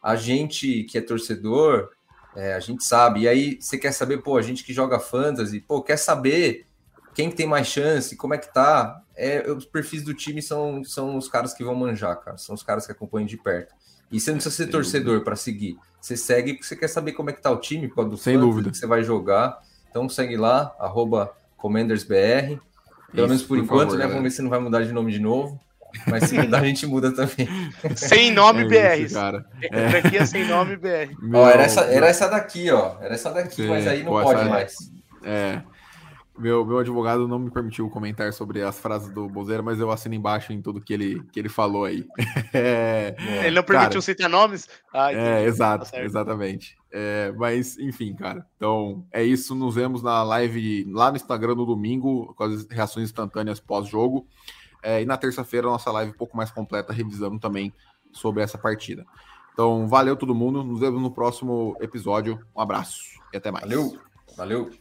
[0.01, 1.89] a gente que é torcedor
[2.35, 3.21] é, a gente sabe.
[3.21, 6.65] E aí você quer saber, pô, a gente que joga fantasy, pô, quer saber
[7.13, 9.01] quem tem mais chance, como é que tá.
[9.15, 12.37] É, os perfis do time são, são os caras que vão manjar, cara.
[12.37, 13.73] São os caras que acompanham de perto.
[14.11, 15.77] E você não precisa ser Sem torcedor para seguir.
[15.99, 18.37] Você segue porque você quer saber como é que tá o time, qual do Sem
[18.37, 18.69] dúvida.
[18.69, 19.59] que você vai jogar.
[19.89, 22.59] Então segue lá, arroba CommandersBR.
[23.11, 24.07] Pelo Isso, menos por, por enquanto, favor, né?
[24.07, 25.59] Vamos ver se não vai mudar de nome de novo.
[26.07, 27.47] Mas se mudar, a gente muda também.
[27.95, 29.03] Sem nome é BR.
[29.03, 29.45] Isso, cara.
[29.61, 29.89] É.
[29.89, 31.15] Franquia sem nome BR.
[31.33, 32.95] Ó, era, essa, era essa daqui, ó.
[32.99, 34.49] Era essa daqui, Sim, mas aí não pode essa...
[34.49, 34.75] mais.
[35.23, 35.61] É.
[36.37, 40.15] Meu, meu advogado não me permitiu comentar sobre as frases do Bozeira, mas eu assino
[40.15, 42.05] embaixo em tudo que ele, que ele falou aí.
[42.55, 43.15] É,
[43.45, 44.69] ele não permitiu cara, citar nomes?
[44.93, 46.77] Ah, é, exato, tá exatamente.
[46.91, 48.45] É, mas, enfim, cara.
[48.55, 49.55] Então, é isso.
[49.55, 54.27] Nos vemos na live lá no Instagram no domingo, com as reações instantâneas pós-jogo.
[54.83, 57.73] É, e na terça-feira, nossa live um pouco mais completa, revisando também
[58.11, 59.03] sobre essa partida.
[59.53, 60.63] Então, valeu todo mundo.
[60.63, 62.39] Nos vemos no próximo episódio.
[62.55, 63.63] Um abraço e até mais.
[63.63, 63.97] Valeu.
[64.37, 64.73] Valeu.